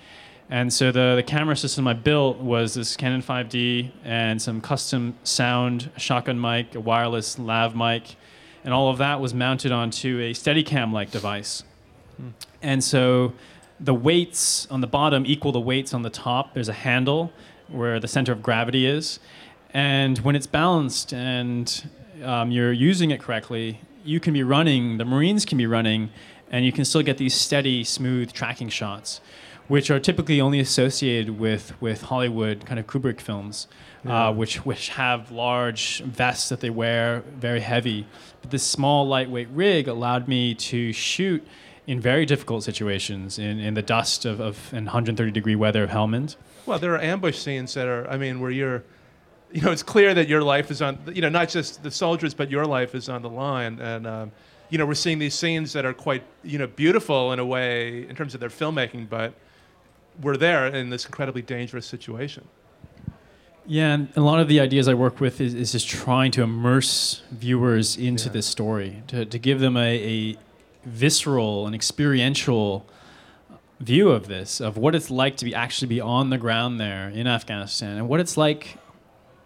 And 0.50 0.72
so 0.72 0.92
the, 0.92 1.16
the 1.16 1.24
camera 1.24 1.56
system 1.56 1.88
I 1.88 1.94
built 1.94 2.38
was 2.38 2.74
this 2.74 2.96
Canon 2.96 3.22
5D 3.22 3.92
and 4.04 4.42
some 4.42 4.62
custom 4.62 5.16
sound, 5.24 5.90
shotgun 5.98 6.40
mic, 6.40 6.76
a 6.76 6.80
wireless 6.80 7.40
lav 7.40 7.76
mic, 7.76 8.16
and 8.64 8.74
all 8.74 8.90
of 8.90 8.98
that 8.98 9.20
was 9.20 9.34
mounted 9.34 9.72
onto 9.72 10.20
a 10.20 10.34
Steadicam-like 10.34 11.12
device. 11.12 11.64
And 12.62 12.84
so 12.84 13.34
the 13.80 13.94
weights 13.94 14.68
on 14.70 14.82
the 14.82 14.88
bottom 14.88 15.26
equal 15.26 15.52
the 15.52 15.60
weights 15.60 15.94
on 15.94 16.04
the 16.04 16.10
top. 16.10 16.54
There's 16.54 16.70
a 16.70 16.74
handle 16.74 17.34
where 17.68 18.00
the 18.00 18.08
center 18.08 18.32
of 18.32 18.42
gravity 18.42 18.86
is. 18.86 19.20
And 19.74 20.20
when 20.20 20.36
it's 20.36 20.48
balanced 20.48 21.14
and 21.14 21.90
um, 22.24 22.52
you're 22.52 22.72
using 22.72 23.12
it 23.12 23.20
correctly, 23.20 23.82
you 24.06 24.20
can 24.20 24.34
be 24.34 24.44
running, 24.44 24.98
the 24.98 25.06
Marines 25.06 25.46
can 25.46 25.58
be 25.58 25.66
running, 25.66 26.12
and 26.52 26.66
you 26.66 26.72
can 26.72 26.86
still 26.86 27.02
get 27.02 27.18
these 27.18 27.34
steady, 27.34 27.84
smooth 27.84 28.32
tracking 28.32 28.70
shots, 28.70 29.22
which 29.67 29.89
are 29.89 30.00
typically 30.00 30.41
only 30.41 30.60
associated 30.60 31.39
with, 31.39 31.79
with 31.82 32.03
Hollywood 32.03 32.65
kind 32.65 32.79
of 32.79 32.88
Kubrick 32.88 33.22
films, 33.22 33.67
uh, 34.05 34.34
which, 34.34 34.65
which 34.65 34.89
have 34.89 35.32
large 35.32 36.01
vests 36.01 36.50
that 36.50 36.60
they 36.60 36.70
wear, 36.70 37.24
very 37.38 37.62
heavy. 37.62 38.05
But 38.41 38.51
this 38.51 38.63
small, 38.63 39.08
lightweight 39.08 39.48
rig 39.50 39.88
allowed 39.88 40.27
me 40.27 40.53
to 40.55 40.91
shoot 40.91 41.46
in 41.88 42.00
very 42.00 42.25
difficult 42.25 42.63
situations 42.63 43.39
in, 43.39 43.60
in 43.60 43.74
the 43.74 43.82
dust 43.82 44.25
of, 44.25 44.39
of 44.39 44.72
and 44.74 44.86
130 44.86 45.32
degree 45.32 45.55
weather 45.55 45.84
of 45.84 45.89
Helmand. 45.89 46.36
Well, 46.65 46.79
there 46.79 46.93
are 46.93 47.01
ambush 47.01 47.38
scenes 47.38 47.74
that 47.74 47.88
are, 47.88 48.10
I 48.10 48.17
mean, 48.17 48.39
where 48.39 48.51
you're, 48.51 48.84
you 49.51 49.62
know, 49.62 49.72
it's 49.72 49.84
clear 49.84 50.13
that 50.13 50.27
your 50.27 50.41
life 50.41 50.72
is 50.72 50.82
on, 50.82 50.98
you 51.13 51.22
know, 51.22 51.29
not 51.29 51.50
just 51.50 51.84
the 51.84 51.91
soldiers, 51.91 52.34
but 52.34 52.50
your 52.50 52.65
life 52.65 52.96
is 52.96 53.10
on 53.10 53.22
the 53.22 53.29
line. 53.29 53.79
And, 53.79 54.08
um, 54.08 54.32
you 54.70 54.77
know, 54.77 54.86
we're 54.86 54.93
seeing 54.93 55.20
these 55.20 55.36
scenes 55.36 55.74
that 55.74 55.86
are 55.86 55.93
quite, 55.93 56.24
you 56.43 56.58
know, 56.58 56.67
beautiful 56.67 57.34
in 57.34 57.39
a 57.39 57.46
way 57.46 58.08
in 58.08 58.15
terms 58.15 58.34
of 58.34 58.39
their 58.39 58.50
filmmaking, 58.50 59.10
but 59.10 59.34
we're 60.22 60.38
there 60.38 60.67
in 60.67 60.89
this 60.89 61.05
incredibly 61.05 61.41
dangerous 61.41 61.86
situation. 61.86 62.48
Yeah, 63.65 63.93
and 63.93 64.10
a 64.15 64.22
lot 64.22 64.39
of 64.41 64.48
the 64.50 64.60
ideas 64.60 64.88
I 64.89 64.93
work 64.93 65.22
with 65.22 65.39
is, 65.39 65.53
is 65.53 65.72
just 65.72 65.88
trying 65.88 66.32
to 66.32 66.43
immerse 66.43 67.22
viewers 67.32 67.96
into 67.96 68.25
Yeah. 68.25 68.34
this 68.34 68.46
story, 68.46 69.03
to, 69.08 69.25
to 69.25 69.39
give 69.39 69.60
them 69.62 69.77
a, 69.77 69.79
a 70.34 70.38
visceral 70.86 71.65
and 71.65 71.74
experiential 71.74 72.86
view 73.79 74.10
of 74.10 74.27
this, 74.27 74.60
of 74.60 74.77
what 74.77 74.96
it's 74.96 75.10
like 75.10 75.38
to 75.38 75.46
be 75.46 75.55
actually 75.55 75.88
be 75.88 76.01
on 76.01 76.29
the 76.29 76.38
ground 76.38 76.79
there 76.79 77.08
in 77.10 77.25
Afghanistan, 77.25 77.98
and 77.98 78.10
what 78.10 78.20
it's 78.20 78.36
like 78.36 78.77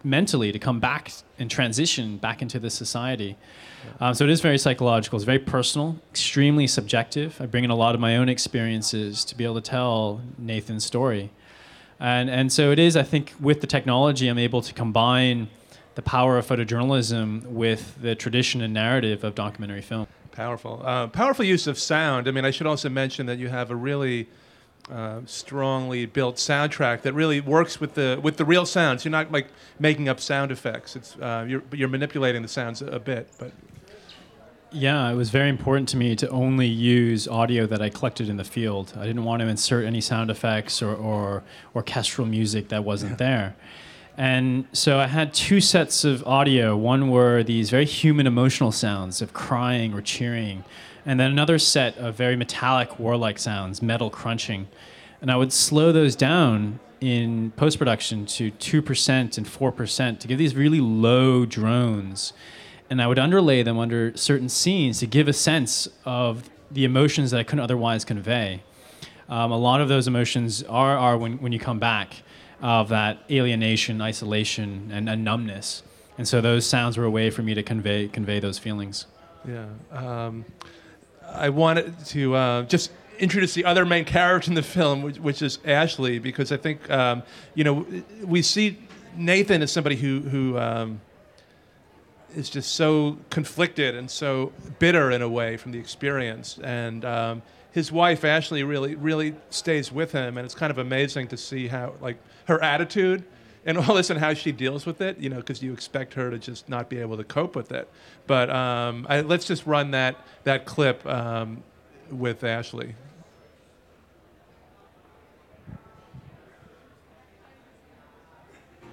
mentally 0.04 0.52
to 0.52 0.58
come 0.58 0.80
back 0.80 1.12
and 1.38 1.50
transition 1.50 2.18
back 2.18 2.42
into 2.42 2.58
this 2.58 2.74
society. 2.74 3.36
Um, 4.00 4.14
so 4.14 4.24
it 4.24 4.30
is 4.30 4.40
very 4.40 4.58
psychological. 4.58 5.16
It's 5.16 5.24
very 5.24 5.38
personal, 5.38 5.96
extremely 6.10 6.66
subjective. 6.66 7.40
I 7.40 7.46
bring 7.46 7.64
in 7.64 7.70
a 7.70 7.76
lot 7.76 7.94
of 7.94 8.00
my 8.00 8.16
own 8.16 8.28
experiences 8.28 9.24
to 9.26 9.36
be 9.36 9.44
able 9.44 9.56
to 9.56 9.60
tell 9.60 10.20
Nathan's 10.36 10.84
story. 10.84 11.30
And, 12.00 12.30
and 12.30 12.52
so 12.52 12.70
it 12.70 12.78
is, 12.78 12.96
I 12.96 13.02
think, 13.02 13.34
with 13.40 13.60
the 13.60 13.66
technology, 13.66 14.28
I'm 14.28 14.38
able 14.38 14.62
to 14.62 14.72
combine 14.72 15.48
the 15.96 16.02
power 16.02 16.38
of 16.38 16.46
photojournalism 16.46 17.42
with 17.46 18.00
the 18.00 18.14
tradition 18.14 18.60
and 18.60 18.72
narrative 18.72 19.24
of 19.24 19.34
documentary 19.34 19.82
film. 19.82 20.06
Powerful. 20.30 20.80
Uh, 20.84 21.08
powerful 21.08 21.44
use 21.44 21.66
of 21.66 21.76
sound. 21.76 22.28
I 22.28 22.30
mean, 22.30 22.44
I 22.44 22.52
should 22.52 22.68
also 22.68 22.88
mention 22.88 23.26
that 23.26 23.38
you 23.38 23.48
have 23.48 23.72
a 23.72 23.74
really 23.74 24.28
uh, 24.90 25.20
strongly 25.26 26.06
built 26.06 26.36
soundtrack 26.36 27.02
that 27.02 27.12
really 27.12 27.40
works 27.40 27.80
with 27.80 27.94
the 27.94 28.18
with 28.22 28.36
the 28.36 28.44
real 28.44 28.66
sounds. 28.66 29.04
You're 29.04 29.12
not 29.12 29.30
like 29.30 29.48
making 29.78 30.08
up 30.08 30.20
sound 30.20 30.50
effects. 30.50 30.96
It's 30.96 31.16
uh, 31.16 31.44
you're 31.48 31.62
you're 31.72 31.88
manipulating 31.88 32.42
the 32.42 32.48
sounds 32.48 32.82
a 32.82 32.98
bit. 32.98 33.28
But 33.38 33.52
Yeah, 34.70 35.10
it 35.10 35.14
was 35.14 35.30
very 35.30 35.48
important 35.48 35.88
to 35.90 35.96
me 35.96 36.14
to 36.16 36.28
only 36.28 36.66
use 36.66 37.26
audio 37.28 37.66
that 37.66 37.80
I 37.80 37.88
collected 37.88 38.28
in 38.28 38.36
the 38.36 38.44
field. 38.44 38.92
I 38.98 39.06
didn't 39.06 39.24
want 39.24 39.40
to 39.40 39.48
insert 39.48 39.84
any 39.86 40.00
sound 40.00 40.30
effects 40.30 40.82
or, 40.82 40.94
or 40.94 41.42
orchestral 41.74 42.26
music 42.26 42.68
that 42.68 42.84
wasn't 42.84 43.18
there. 43.18 43.56
And 44.18 44.66
so 44.72 44.98
I 44.98 45.06
had 45.06 45.32
two 45.32 45.60
sets 45.60 46.04
of 46.04 46.26
audio. 46.26 46.76
One 46.76 47.08
were 47.08 47.44
these 47.44 47.70
very 47.70 47.84
human 47.84 48.26
emotional 48.26 48.72
sounds 48.72 49.22
of 49.22 49.32
crying 49.32 49.94
or 49.94 50.02
cheering, 50.02 50.64
and 51.08 51.18
then 51.18 51.32
another 51.32 51.58
set 51.58 51.98
of 51.98 52.14
very 52.14 52.36
metallic, 52.36 53.00
warlike 53.00 53.40
sounds, 53.40 53.82
metal 53.82 54.10
crunching. 54.10 54.68
And 55.20 55.30
I 55.32 55.36
would 55.36 55.52
slow 55.52 55.90
those 55.90 56.14
down 56.14 56.78
in 57.00 57.50
post 57.52 57.78
production 57.78 58.26
to 58.26 58.52
2% 58.52 59.38
and 59.38 59.46
4% 59.46 60.18
to 60.20 60.28
give 60.28 60.38
these 60.38 60.54
really 60.54 60.80
low 60.80 61.44
drones 61.44 62.32
and 62.90 63.02
I 63.02 63.06
would 63.06 63.18
underlay 63.18 63.62
them 63.62 63.78
under 63.78 64.16
certain 64.16 64.48
scenes 64.48 65.00
to 65.00 65.06
give 65.06 65.28
a 65.28 65.32
sense 65.32 65.88
of 66.04 66.48
the 66.70 66.84
emotions 66.84 67.30
that 67.30 67.40
I 67.40 67.42
couldn't 67.42 67.60
otherwise 67.60 68.04
convey. 68.04 68.62
Um, 69.28 69.52
a 69.52 69.58
lot 69.58 69.80
of 69.80 69.88
those 69.88 70.08
emotions 70.08 70.62
are, 70.64 70.96
are 70.96 71.16
when, 71.18 71.38
when 71.38 71.52
you 71.52 71.58
come 71.58 71.78
back 71.78 72.22
of 72.62 72.88
that 72.88 73.18
alienation, 73.30 74.00
isolation, 74.00 74.90
and, 74.92 75.08
and 75.08 75.22
numbness. 75.22 75.82
And 76.16 76.26
so 76.26 76.40
those 76.40 76.66
sounds 76.66 76.96
were 76.96 77.04
a 77.04 77.10
way 77.10 77.30
for 77.30 77.42
me 77.42 77.54
to 77.54 77.62
convey 77.62 78.08
convey 78.08 78.40
those 78.40 78.58
feelings. 78.58 79.06
yeah, 79.46 79.66
um, 79.92 80.44
I 81.32 81.48
wanted 81.50 82.04
to 82.06 82.34
uh, 82.34 82.62
just 82.62 82.90
introduce 83.18 83.54
the 83.54 83.64
other 83.64 83.84
main 83.84 84.04
character 84.04 84.50
in 84.50 84.54
the 84.54 84.62
film, 84.62 85.02
which, 85.02 85.18
which 85.18 85.42
is 85.42 85.58
Ashley, 85.64 86.18
because 86.18 86.52
I 86.52 86.56
think 86.56 86.88
um, 86.90 87.22
you 87.54 87.64
know 87.64 87.86
we 88.24 88.42
see 88.42 88.78
Nathan 89.16 89.62
as 89.62 89.72
somebody 89.72 89.96
who 89.96 90.20
who. 90.20 90.58
Um, 90.58 91.00
is 92.36 92.50
just 92.50 92.74
so 92.74 93.16
conflicted 93.30 93.94
and 93.94 94.10
so 94.10 94.52
bitter 94.78 95.10
in 95.10 95.22
a 95.22 95.28
way 95.28 95.56
from 95.56 95.72
the 95.72 95.78
experience. 95.78 96.58
And 96.62 97.04
um, 97.04 97.42
his 97.72 97.90
wife 97.90 98.24
Ashley 98.24 98.62
really, 98.62 98.94
really 98.94 99.34
stays 99.50 99.90
with 99.90 100.12
him, 100.12 100.36
and 100.36 100.44
it's 100.44 100.54
kind 100.54 100.70
of 100.70 100.78
amazing 100.78 101.28
to 101.28 101.36
see 101.36 101.68
how, 101.68 101.94
like, 102.00 102.18
her 102.46 102.62
attitude 102.62 103.24
and 103.68 103.76
all 103.76 103.94
this 103.94 104.08
and 104.08 104.18
how 104.18 104.32
she 104.32 104.50
deals 104.50 104.86
with 104.86 105.02
it. 105.02 105.18
You 105.18 105.28
know, 105.28 105.36
because 105.36 105.62
you 105.62 105.74
expect 105.74 106.14
her 106.14 106.30
to 106.30 106.38
just 106.38 106.70
not 106.70 106.88
be 106.88 106.98
able 106.98 107.18
to 107.18 107.24
cope 107.24 107.54
with 107.54 107.70
it. 107.70 107.88
But 108.26 108.48
um, 108.48 109.06
I, 109.08 109.20
let's 109.20 109.44
just 109.44 109.66
run 109.66 109.90
that 109.90 110.16
that 110.44 110.64
clip 110.64 111.06
um, 111.06 111.62
with 112.10 112.42
Ashley. 112.42 112.94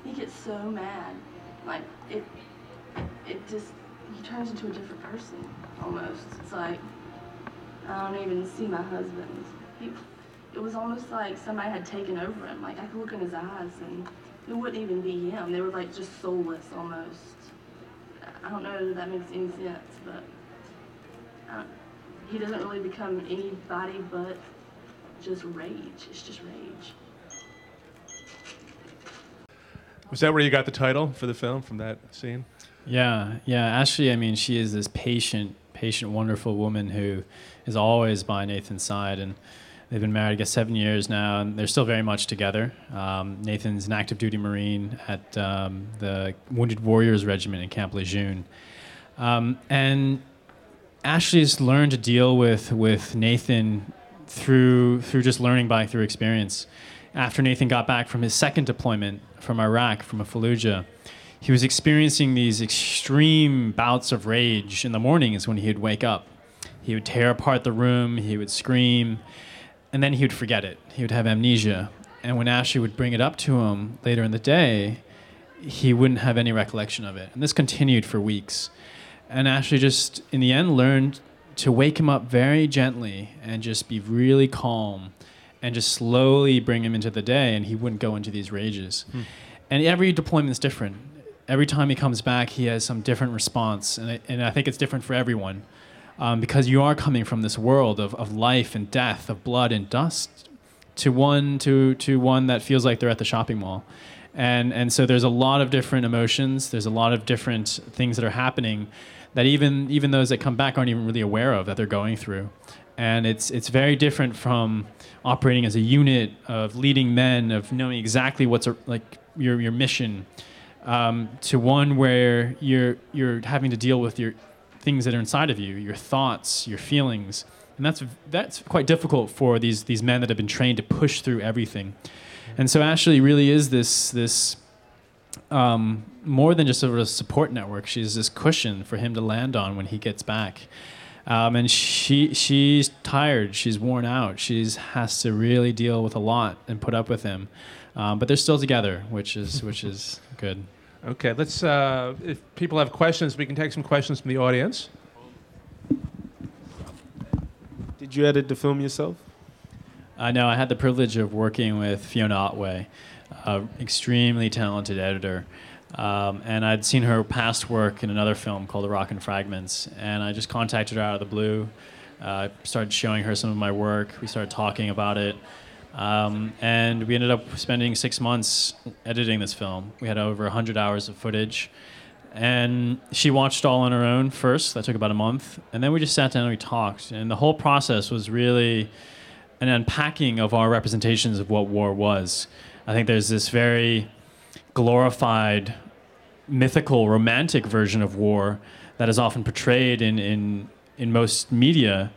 He 0.03 0.11
gets 0.11 0.33
so 0.33 0.57
mad. 0.69 1.15
Like 1.65 1.81
it 2.09 2.23
it 3.27 3.47
just 3.47 3.67
he 4.13 4.27
turns 4.27 4.51
into 4.51 4.67
a 4.67 4.69
different 4.71 5.01
person 5.03 5.49
almost. 5.81 6.23
It's 6.41 6.51
like 6.51 6.79
I 7.87 8.11
don't 8.11 8.21
even 8.21 8.45
see 8.45 8.67
my 8.67 8.81
husband. 8.81 9.45
He 9.79 9.89
it 10.53 10.61
was 10.61 10.75
almost 10.75 11.09
like 11.11 11.37
somebody 11.37 11.69
had 11.69 11.85
taken 11.85 12.19
over 12.19 12.45
him. 12.45 12.61
Like 12.61 12.77
I 12.77 12.85
could 12.87 12.99
look 12.99 13.13
in 13.13 13.21
his 13.21 13.33
eyes 13.33 13.71
and 13.81 14.05
it 14.47 14.55
wouldn't 14.55 14.81
even 14.81 15.01
be 15.01 15.29
him. 15.29 15.51
They 15.51 15.61
were 15.61 15.69
like 15.69 15.93
just 15.95 16.21
soulless 16.21 16.65
almost. 16.75 17.19
I 18.43 18.49
don't 18.49 18.63
know 18.63 18.77
if 18.77 18.95
that 18.95 19.09
makes 19.09 19.31
any 19.31 19.49
sense, 19.51 19.79
but 20.05 20.23
uh, 21.49 21.63
he 22.29 22.37
doesn't 22.37 22.59
really 22.59 22.79
become 22.79 23.19
anybody 23.29 24.03
but 24.11 24.37
just 25.21 25.43
rage. 25.43 26.07
It's 26.09 26.21
just 26.21 26.41
rage. 26.41 26.93
Was 30.11 30.19
that 30.19 30.33
where 30.33 30.43
you 30.43 30.51
got 30.51 30.65
the 30.65 30.71
title 30.71 31.11
for 31.11 31.25
the 31.25 31.33
film 31.33 31.61
from 31.61 31.77
that 31.77 31.97
scene? 32.11 32.45
Yeah, 32.85 33.37
yeah. 33.45 33.65
Ashley, 33.65 34.11
I 34.11 34.15
mean, 34.15 34.35
she 34.35 34.57
is 34.57 34.73
this 34.73 34.87
patient, 34.87 35.55
patient, 35.73 36.11
wonderful 36.11 36.55
woman 36.55 36.89
who 36.89 37.23
is 37.65 37.75
always 37.75 38.21
by 38.21 38.45
Nathan's 38.45 38.83
side, 38.83 39.17
and 39.17 39.33
they've 39.89 40.01
been 40.01 40.13
married, 40.13 40.33
I 40.33 40.35
guess, 40.35 40.49
seven 40.49 40.75
years 40.75 41.09
now, 41.09 41.41
and 41.41 41.57
they're 41.57 41.67
still 41.67 41.85
very 41.85 42.01
much 42.01 42.27
together. 42.27 42.73
Um, 42.93 43.41
Nathan's 43.43 43.87
an 43.87 43.93
active 43.93 44.17
duty 44.17 44.37
Marine 44.37 44.99
at 45.07 45.37
um, 45.37 45.87
the 45.99 46.33
Wounded 46.51 46.81
Warriors 46.81 47.25
Regiment 47.25 47.63
in 47.63 47.69
Camp 47.69 47.93
Lejeune, 47.93 48.45
um, 49.17 49.59
and 49.69 50.21
Ashley's 51.03 51.61
learned 51.61 51.91
to 51.91 51.97
deal 51.97 52.35
with 52.35 52.71
with 52.71 53.15
Nathan 53.15 53.93
through 54.27 55.01
through 55.01 55.21
just 55.21 55.39
learning 55.39 55.67
by 55.67 55.85
through 55.85 56.03
experience. 56.03 56.67
After 57.13 57.41
Nathan 57.41 57.69
got 57.69 57.87
back 57.87 58.09
from 58.09 58.23
his 58.23 58.33
second 58.33 58.65
deployment 58.65 59.21
from 59.39 59.59
Iraq, 59.59 60.03
from 60.03 60.19
a 60.19 60.25
Fallujah, 60.25 60.85
he 61.39 61.51
was 61.51 61.63
experiencing 61.63 62.33
these 62.33 62.61
extreme 62.61 63.71
bouts 63.71 64.11
of 64.11 64.25
rage 64.25 64.83
in 64.83 64.91
the 64.91 64.99
mornings 64.99 65.47
when 65.47 65.57
he 65.57 65.67
would 65.67 65.79
wake 65.79 66.03
up. 66.03 66.27
He 66.81 66.93
would 66.93 67.05
tear 67.05 67.29
apart 67.29 67.63
the 67.63 67.71
room, 67.71 68.17
he 68.17 68.37
would 68.37 68.49
scream, 68.49 69.19
and 69.95 70.03
then 70.03 70.11
he 70.11 70.25
would 70.25 70.33
forget 70.33 70.65
it. 70.65 70.77
He 70.91 71.03
would 71.03 71.11
have 71.11 71.25
amnesia. 71.25 71.89
And 72.21 72.35
when 72.35 72.49
Ashley 72.49 72.81
would 72.81 72.97
bring 72.97 73.13
it 73.13 73.21
up 73.21 73.37
to 73.37 73.61
him 73.61 73.97
later 74.03 74.23
in 74.23 74.31
the 74.31 74.39
day, 74.39 74.97
he 75.61 75.93
wouldn't 75.93 76.19
have 76.19 76.37
any 76.37 76.51
recollection 76.51 77.05
of 77.05 77.15
it. 77.15 77.29
And 77.33 77.41
this 77.41 77.53
continued 77.53 78.05
for 78.05 78.19
weeks. 78.19 78.69
And 79.29 79.47
Ashley 79.47 79.77
just, 79.77 80.21
in 80.33 80.41
the 80.41 80.51
end, 80.51 80.75
learned 80.75 81.21
to 81.55 81.71
wake 81.71 81.97
him 81.97 82.09
up 82.09 82.23
very 82.23 82.67
gently 82.67 83.29
and 83.41 83.63
just 83.63 83.87
be 83.87 84.01
really 84.01 84.49
calm 84.49 85.13
and 85.61 85.73
just 85.73 85.93
slowly 85.93 86.59
bring 86.59 86.83
him 86.83 86.93
into 86.93 87.09
the 87.09 87.21
day, 87.21 87.55
and 87.55 87.65
he 87.67 87.73
wouldn't 87.73 88.01
go 88.01 88.17
into 88.17 88.29
these 88.29 88.51
rages. 88.51 89.05
Hmm. 89.13 89.21
And 89.69 89.85
every 89.85 90.11
deployment 90.11 90.51
is 90.51 90.59
different. 90.59 90.97
Every 91.47 91.65
time 91.65 91.87
he 91.87 91.95
comes 91.95 92.21
back, 92.21 92.49
he 92.49 92.65
has 92.65 92.83
some 92.83 92.99
different 92.99 93.31
response, 93.31 93.97
and 93.97 94.11
I, 94.11 94.19
and 94.27 94.43
I 94.43 94.51
think 94.51 94.67
it's 94.67 94.77
different 94.77 95.05
for 95.05 95.13
everyone, 95.13 95.63
um, 96.17 96.39
because 96.39 96.69
you 96.69 96.81
are 96.81 96.95
coming 96.95 97.23
from 97.23 97.41
this 97.41 97.57
world 97.57 97.99
of, 97.99 98.15
of 98.15 98.33
life 98.33 98.75
and 98.75 98.89
death, 98.89 99.29
of 99.29 99.43
blood 99.43 99.71
and 99.71 99.89
dust, 99.89 100.49
to 100.95 101.11
one 101.11 101.59
to 101.59 101.95
to 101.95 102.19
one 102.19 102.47
that 102.47 102.61
feels 102.61 102.85
like 102.85 102.99
they're 102.99 103.09
at 103.09 103.17
the 103.17 103.25
shopping 103.25 103.57
mall. 103.57 103.83
And 104.33 104.73
and 104.73 104.91
so 104.91 105.05
there's 105.05 105.23
a 105.23 105.29
lot 105.29 105.61
of 105.61 105.69
different 105.69 106.05
emotions. 106.05 106.69
There's 106.69 106.85
a 106.85 106.89
lot 106.89 107.13
of 107.13 107.25
different 107.25 107.79
things 107.91 108.15
that 108.17 108.25
are 108.25 108.31
happening 108.31 108.87
that 109.33 109.45
even 109.45 109.89
even 109.91 110.11
those 110.11 110.29
that 110.29 110.39
come 110.39 110.55
back 110.55 110.77
aren't 110.77 110.89
even 110.89 111.05
really 111.05 111.21
aware 111.21 111.53
of 111.53 111.65
that 111.65 111.77
they're 111.77 111.85
going 111.85 112.17
through. 112.17 112.49
And 112.97 113.25
it's 113.25 113.51
it's 113.51 113.69
very 113.69 113.95
different 113.95 114.35
from 114.35 114.87
operating 115.23 115.65
as 115.65 115.75
a 115.75 115.81
unit 115.81 116.31
of 116.47 116.75
leading 116.75 117.13
men 117.13 117.51
of 117.51 117.71
knowing 117.71 117.99
exactly 117.99 118.45
what's 118.45 118.67
a, 118.67 118.75
like 118.85 119.17
your 119.35 119.59
your 119.59 119.71
mission 119.71 120.25
um, 120.85 121.29
to 121.41 121.59
one 121.59 121.97
where 121.97 122.55
you're 122.59 122.97
you're 123.11 123.41
having 123.41 123.71
to 123.71 123.77
deal 123.77 123.99
with 123.99 124.19
your 124.19 124.33
things 124.85 125.03
that 125.03 125.13
are 125.13 125.19
inside 125.19 125.49
of 125.49 125.59
you, 125.59 125.75
your 125.75 125.95
thoughts, 125.95 126.67
your 126.67 126.77
feelings, 126.77 127.43
and 127.77 127.85
that's 127.85 128.03
that's 128.31 128.61
quite 128.61 128.87
difficult 128.87 129.29
for 129.29 129.59
these 129.59 129.83
these 129.83 130.01
men 130.01 130.21
that 130.21 130.29
have 130.29 130.37
been 130.37 130.47
trained 130.47 130.77
to 130.77 130.83
push 130.83 131.21
through 131.21 131.41
everything. 131.41 131.95
And 132.57 132.69
so 132.69 132.81
Ashley 132.81 133.19
really 133.19 133.49
is 133.49 133.69
this 133.69 134.11
this 134.11 134.55
um, 135.51 136.05
more 136.23 136.55
than 136.55 136.67
just 136.67 136.79
sort 136.79 136.93
of 136.93 136.99
a 136.99 137.05
support 137.05 137.51
network. 137.51 137.87
She's 137.87 138.15
this 138.15 138.29
cushion 138.29 138.83
for 138.83 138.97
him 138.97 139.13
to 139.15 139.21
land 139.21 139.55
on 139.55 139.75
when 139.75 139.87
he 139.87 139.97
gets 139.97 140.23
back. 140.23 140.61
Um, 141.27 141.55
and 141.55 141.69
she 141.69 142.33
she's 142.33 142.91
tired. 143.03 143.55
She's 143.55 143.79
worn 143.79 144.05
out. 144.05 144.39
She's 144.39 144.75
has 144.77 145.21
to 145.23 145.33
really 145.33 145.73
deal 145.73 146.03
with 146.03 146.15
a 146.15 146.19
lot 146.19 146.57
and 146.67 146.79
put 146.79 146.93
up 146.93 147.09
with 147.09 147.23
him. 147.23 147.49
Um, 147.95 148.19
but 148.19 148.27
they're 148.27 148.37
still 148.37 148.59
together, 148.59 149.03
which 149.09 149.35
is 149.35 149.63
which 149.63 149.83
is 149.83 150.21
good. 150.37 150.63
Okay, 151.05 151.33
let's. 151.33 151.61
Uh, 151.61 152.15
if 152.23 152.41
people 152.55 152.79
have 152.79 152.91
questions, 152.91 153.37
we 153.37 153.45
can 153.45 153.55
take 153.55 153.71
some 153.71 153.83
questions 153.83 154.21
from 154.21 154.29
the 154.29 154.37
audience. 154.37 154.89
Did 157.99 158.15
you 158.15 158.25
edit 158.25 158.47
the 158.47 158.55
film 158.55 158.81
yourself? 158.81 159.15
I 160.17 160.31
know 160.31 160.47
I 160.47 160.55
had 160.55 160.67
the 160.67 160.75
privilege 160.75 161.15
of 161.17 161.31
working 161.31 161.77
with 161.77 162.03
Fiona 162.03 162.33
Otway, 162.33 162.87
an 163.43 163.69
extremely 163.79 164.49
talented 164.49 164.97
editor. 164.97 165.45
Um, 165.93 166.41
and 166.43 166.65
I'd 166.65 166.83
seen 166.83 167.03
her 167.03 167.23
past 167.23 167.69
work 167.69 168.01
in 168.01 168.09
another 168.09 168.33
film 168.33 168.65
called 168.65 168.85
Iraq 168.85 169.11
in 169.11 169.19
Fragments. 169.19 169.87
And 169.99 170.23
I 170.23 170.31
just 170.31 170.49
contacted 170.49 170.97
her 170.97 171.03
out 171.03 171.13
of 171.13 171.19
the 171.19 171.25
blue. 171.25 171.69
Uh, 172.19 172.49
started 172.63 172.91
showing 172.91 173.23
her 173.23 173.35
some 173.35 173.51
of 173.51 173.57
my 173.57 173.71
work. 173.71 174.09
We 174.21 174.27
started 174.27 174.49
talking 174.49 174.89
about 174.89 175.17
it. 175.17 175.35
Um, 175.95 176.51
and 176.61 177.07
we 177.07 177.15
ended 177.15 177.31
up 177.31 177.57
spending 177.57 177.95
six 177.95 178.19
months 178.19 178.73
editing 179.05 179.39
this 179.39 179.53
film. 179.53 179.93
We 180.01 180.09
had 180.09 180.17
over 180.17 180.43
100 180.43 180.77
hours 180.77 181.07
of 181.07 181.15
footage. 181.15 181.71
And 182.33 182.99
she 183.13 183.31
watched 183.31 183.63
all 183.63 183.79
on 183.79 183.93
her 183.93 184.03
own 184.03 184.29
first. 184.29 184.73
That 184.73 184.83
took 184.83 184.97
about 184.97 185.11
a 185.11 185.15
month. 185.15 185.57
And 185.71 185.81
then 185.81 185.93
we 185.93 186.01
just 186.01 186.13
sat 186.13 186.33
down 186.33 186.43
and 186.43 186.51
we 186.51 186.57
talked. 186.57 187.11
And 187.11 187.31
the 187.31 187.37
whole 187.37 187.53
process 187.53 188.11
was 188.11 188.29
really 188.29 188.91
an 189.61 189.69
unpacking 189.69 190.37
of 190.37 190.53
our 190.53 190.69
representations 190.69 191.39
of 191.39 191.49
what 191.49 191.67
war 191.67 191.93
was. 191.93 192.47
I 192.85 192.93
think 192.93 193.07
there's 193.07 193.29
this 193.29 193.47
very 193.47 194.11
glorified, 194.73 195.75
mythical, 196.49 197.07
romantic 197.07 197.65
version 197.65 198.01
of 198.01 198.17
war 198.17 198.59
that 198.97 199.07
is 199.07 199.17
often 199.17 199.45
portrayed 199.45 200.01
in, 200.01 200.19
in, 200.19 200.69
in 200.97 201.13
most 201.13 201.53
media. 201.53 202.11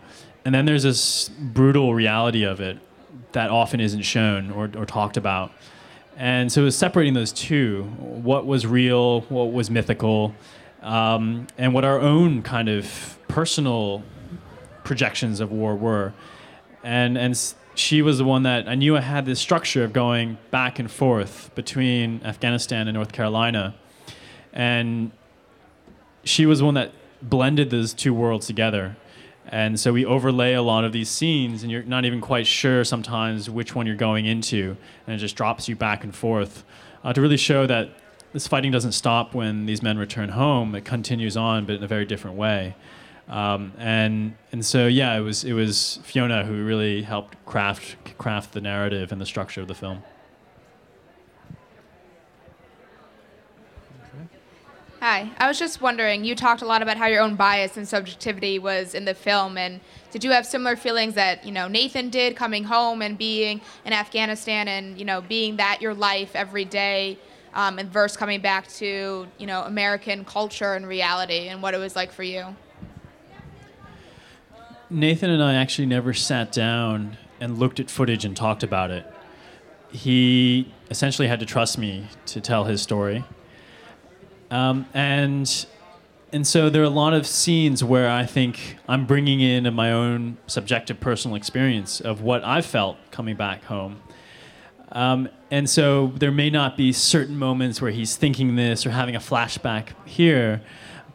And 0.45 0.53
then 0.53 0.67
there's 0.67 0.83
this 0.83 1.29
brutal 1.29 1.95
reality 1.95 2.43
of 2.43 2.61
it 2.61 2.81
that 3.33 3.51
often 3.51 3.81
isn't 3.81 4.03
shown 4.03 4.51
or, 4.51 4.71
or 4.77 4.87
talked 4.87 5.17
about. 5.17 5.53
And 6.17 6.51
so 6.51 6.63
it 6.63 6.65
was 6.65 6.77
separating 6.77 7.15
those 7.15 7.33
two 7.33 7.85
what 7.99 8.47
was 8.47 8.67
real, 8.67 9.21
what 9.23 9.53
was 9.53 9.71
mythical, 9.71 10.35
um, 10.83 11.47
and 11.57 11.73
what 11.75 11.85
our 11.85 12.01
own 12.01 12.43
kind 12.43 12.69
of 12.69 13.19
personal 13.29 14.03
projections 14.85 15.41
of 15.41 15.53
war 15.53 15.77
were. 15.77 16.13
And, 16.83 17.17
and 17.17 17.39
she 17.75 18.03
was 18.03 18.19
the 18.19 18.25
one 18.25 18.43
that 18.43 18.69
I 18.69 18.75
knew 18.75 18.97
I 18.97 19.01
had 19.01 19.27
this 19.27 19.39
structure 19.39 19.85
of 19.85 19.93
going 19.93 20.39
back 20.51 20.79
and 20.79 20.91
forth 20.91 21.51
between 21.55 22.21
Afghanistan 22.25 22.89
and 22.89 22.95
North 22.97 23.13
Carolina. 23.13 23.75
And 24.53 25.13
she 26.25 26.47
was 26.47 26.59
the 26.59 26.65
one 26.65 26.75
that 26.75 26.93
blended 27.23 27.71
those 27.71 27.95
two 27.95 28.13
worlds 28.13 28.47
together. 28.47 28.97
And 29.51 29.81
so 29.81 29.93
we 29.93 30.05
overlay 30.05 30.53
a 30.53 30.63
lot 30.63 30.85
of 30.85 30.93
these 30.93 31.09
scenes, 31.09 31.63
and 31.63 31.73
you're 31.73 31.83
not 31.83 32.05
even 32.05 32.21
quite 32.21 32.47
sure 32.47 32.85
sometimes 32.85 33.49
which 33.49 33.75
one 33.75 33.87
you're 33.87 33.97
going 33.97 34.27
into, 34.27 34.77
and 35.07 35.17
it 35.17 35.19
just 35.19 35.37
drops 35.37 35.69
you 35.69 35.77
back 35.77 36.05
and 36.05 36.15
forth 36.15 36.65
uh, 37.03 37.13
to 37.13 37.21
really 37.21 37.39
show 37.39 37.67
that 37.67 37.91
this 38.33 38.47
fighting 38.47 38.71
doesn't 38.71 38.93
stop 38.93 39.35
when 39.35 39.65
these 39.65 39.83
men 39.83 39.97
return 39.97 40.31
home. 40.31 40.75
It 40.75 40.85
continues 40.85 41.37
on, 41.37 41.65
but 41.65 41.77
in 41.77 41.83
a 41.83 41.87
very 41.87 42.05
different 42.05 42.37
way. 42.37 42.77
Um, 43.27 43.73
and 43.79 44.35
and 44.53 44.65
so 44.65 44.87
yeah, 44.87 45.17
it 45.17 45.21
was 45.21 45.45
it 45.45 45.53
was 45.53 46.01
Fiona 46.03 46.45
who 46.45 46.65
really 46.65 47.03
helped 47.03 47.43
craft 47.45 47.97
craft 48.19 48.53
the 48.53 48.61
narrative 48.61 49.13
and 49.13 49.21
the 49.21 49.27
structure 49.27 49.61
of 49.61 49.69
the 49.69 49.75
film. 49.75 50.03
Hi, 55.01 55.31
I 55.39 55.47
was 55.47 55.61
just 55.61 55.81
wondering, 55.81 56.25
you 56.25 56.35
talked 56.35 56.61
a 56.61 56.67
lot 56.67 56.83
about 56.83 56.97
how 56.97 57.07
your 57.07 57.23
own 57.23 57.37
bias 57.37 57.77
and 57.77 57.87
subjectivity 57.87 58.59
was 58.59 58.97
in 58.97 59.05
the 59.05 59.15
film, 59.15 59.57
and 59.57 59.79
did 60.11 60.25
you 60.25 60.33
have 60.33 60.45
similar 60.45 60.75
feelings 60.75 61.15
that, 61.15 61.47
you 61.47 61.53
know, 61.53 61.69
Nathan 61.69 62.11
did 62.11 62.35
coming 62.35 62.65
home 62.65 63.01
and 63.01 63.17
being 63.17 63.61
in 63.85 63.93
Afghanistan 63.93 64.67
and, 64.67 64.99
you 64.99 65.05
know, 65.05 65.21
being 65.21 65.59
that 65.59 65.81
your 65.81 65.95
life 65.95 66.35
every 66.35 66.65
day, 66.65 67.17
um, 67.55 67.79
and 67.79 67.89
versus 67.93 68.17
coming 68.17 68.41
back 68.41 68.67
to, 68.67 69.29
you 69.39 69.47
know, 69.47 69.63
American 69.63 70.25
culture 70.25 70.75
and 70.75 70.85
reality 70.85 71.47
and 71.47 71.63
what 71.63 71.75
it 71.75 71.79
was 71.79 71.95
like 71.95 72.11
for 72.11 72.25
you? 72.25 72.57
Nathan 74.91 75.31
and 75.31 75.41
I 75.41 75.55
actually 75.55 75.87
never 75.87 76.13
sat 76.13 76.51
down 76.51 77.19
and 77.41 77.57
looked 77.57 77.79
at 77.79 77.89
footage 77.89 78.25
and 78.25 78.37
talked 78.37 78.65
about 78.65 78.91
it. 78.91 79.07
He 79.93 80.75
essentially 80.91 81.29
had 81.29 81.39
to 81.39 81.47
trust 81.47 81.79
me 81.79 82.09
to 82.27 82.41
tell 82.41 82.65
his 82.65 82.83
story. 82.83 83.25
Um, 84.51 84.87
and 84.95 85.67
and 86.33 86.47
so 86.47 86.69
there 86.69 86.83
are 86.83 86.87
a 86.87 86.91
lot 86.91 87.15
of 87.15 87.27
scenes 87.27 87.83
where 87.83 88.11
I 88.11 88.27
think 88.27 88.77
I'm 88.87 89.07
bringing 89.07 89.41
in 89.41 89.73
my 89.73 89.93
own 89.93 90.37
subjective 90.47 91.01
personal 91.01 91.37
experience 91.37 92.01
of 92.01 92.21
what 92.21 92.45
I 92.45 92.61
felt 92.61 92.99
coming 93.11 93.35
back 93.35 93.65
home. 93.65 94.03
Um, 94.93 95.29
and 95.51 95.69
so 95.69 96.09
there 96.17 96.31
may 96.31 96.51
not 96.51 96.77
be 96.77 96.93
certain 96.93 97.39
moments 97.39 97.81
where 97.81 97.91
he's 97.91 98.17
thinking 98.17 98.57
this 98.57 98.85
or 98.85 98.91
having 98.91 99.17
a 99.17 99.21
flashback 99.21 99.89
here, 100.07 100.63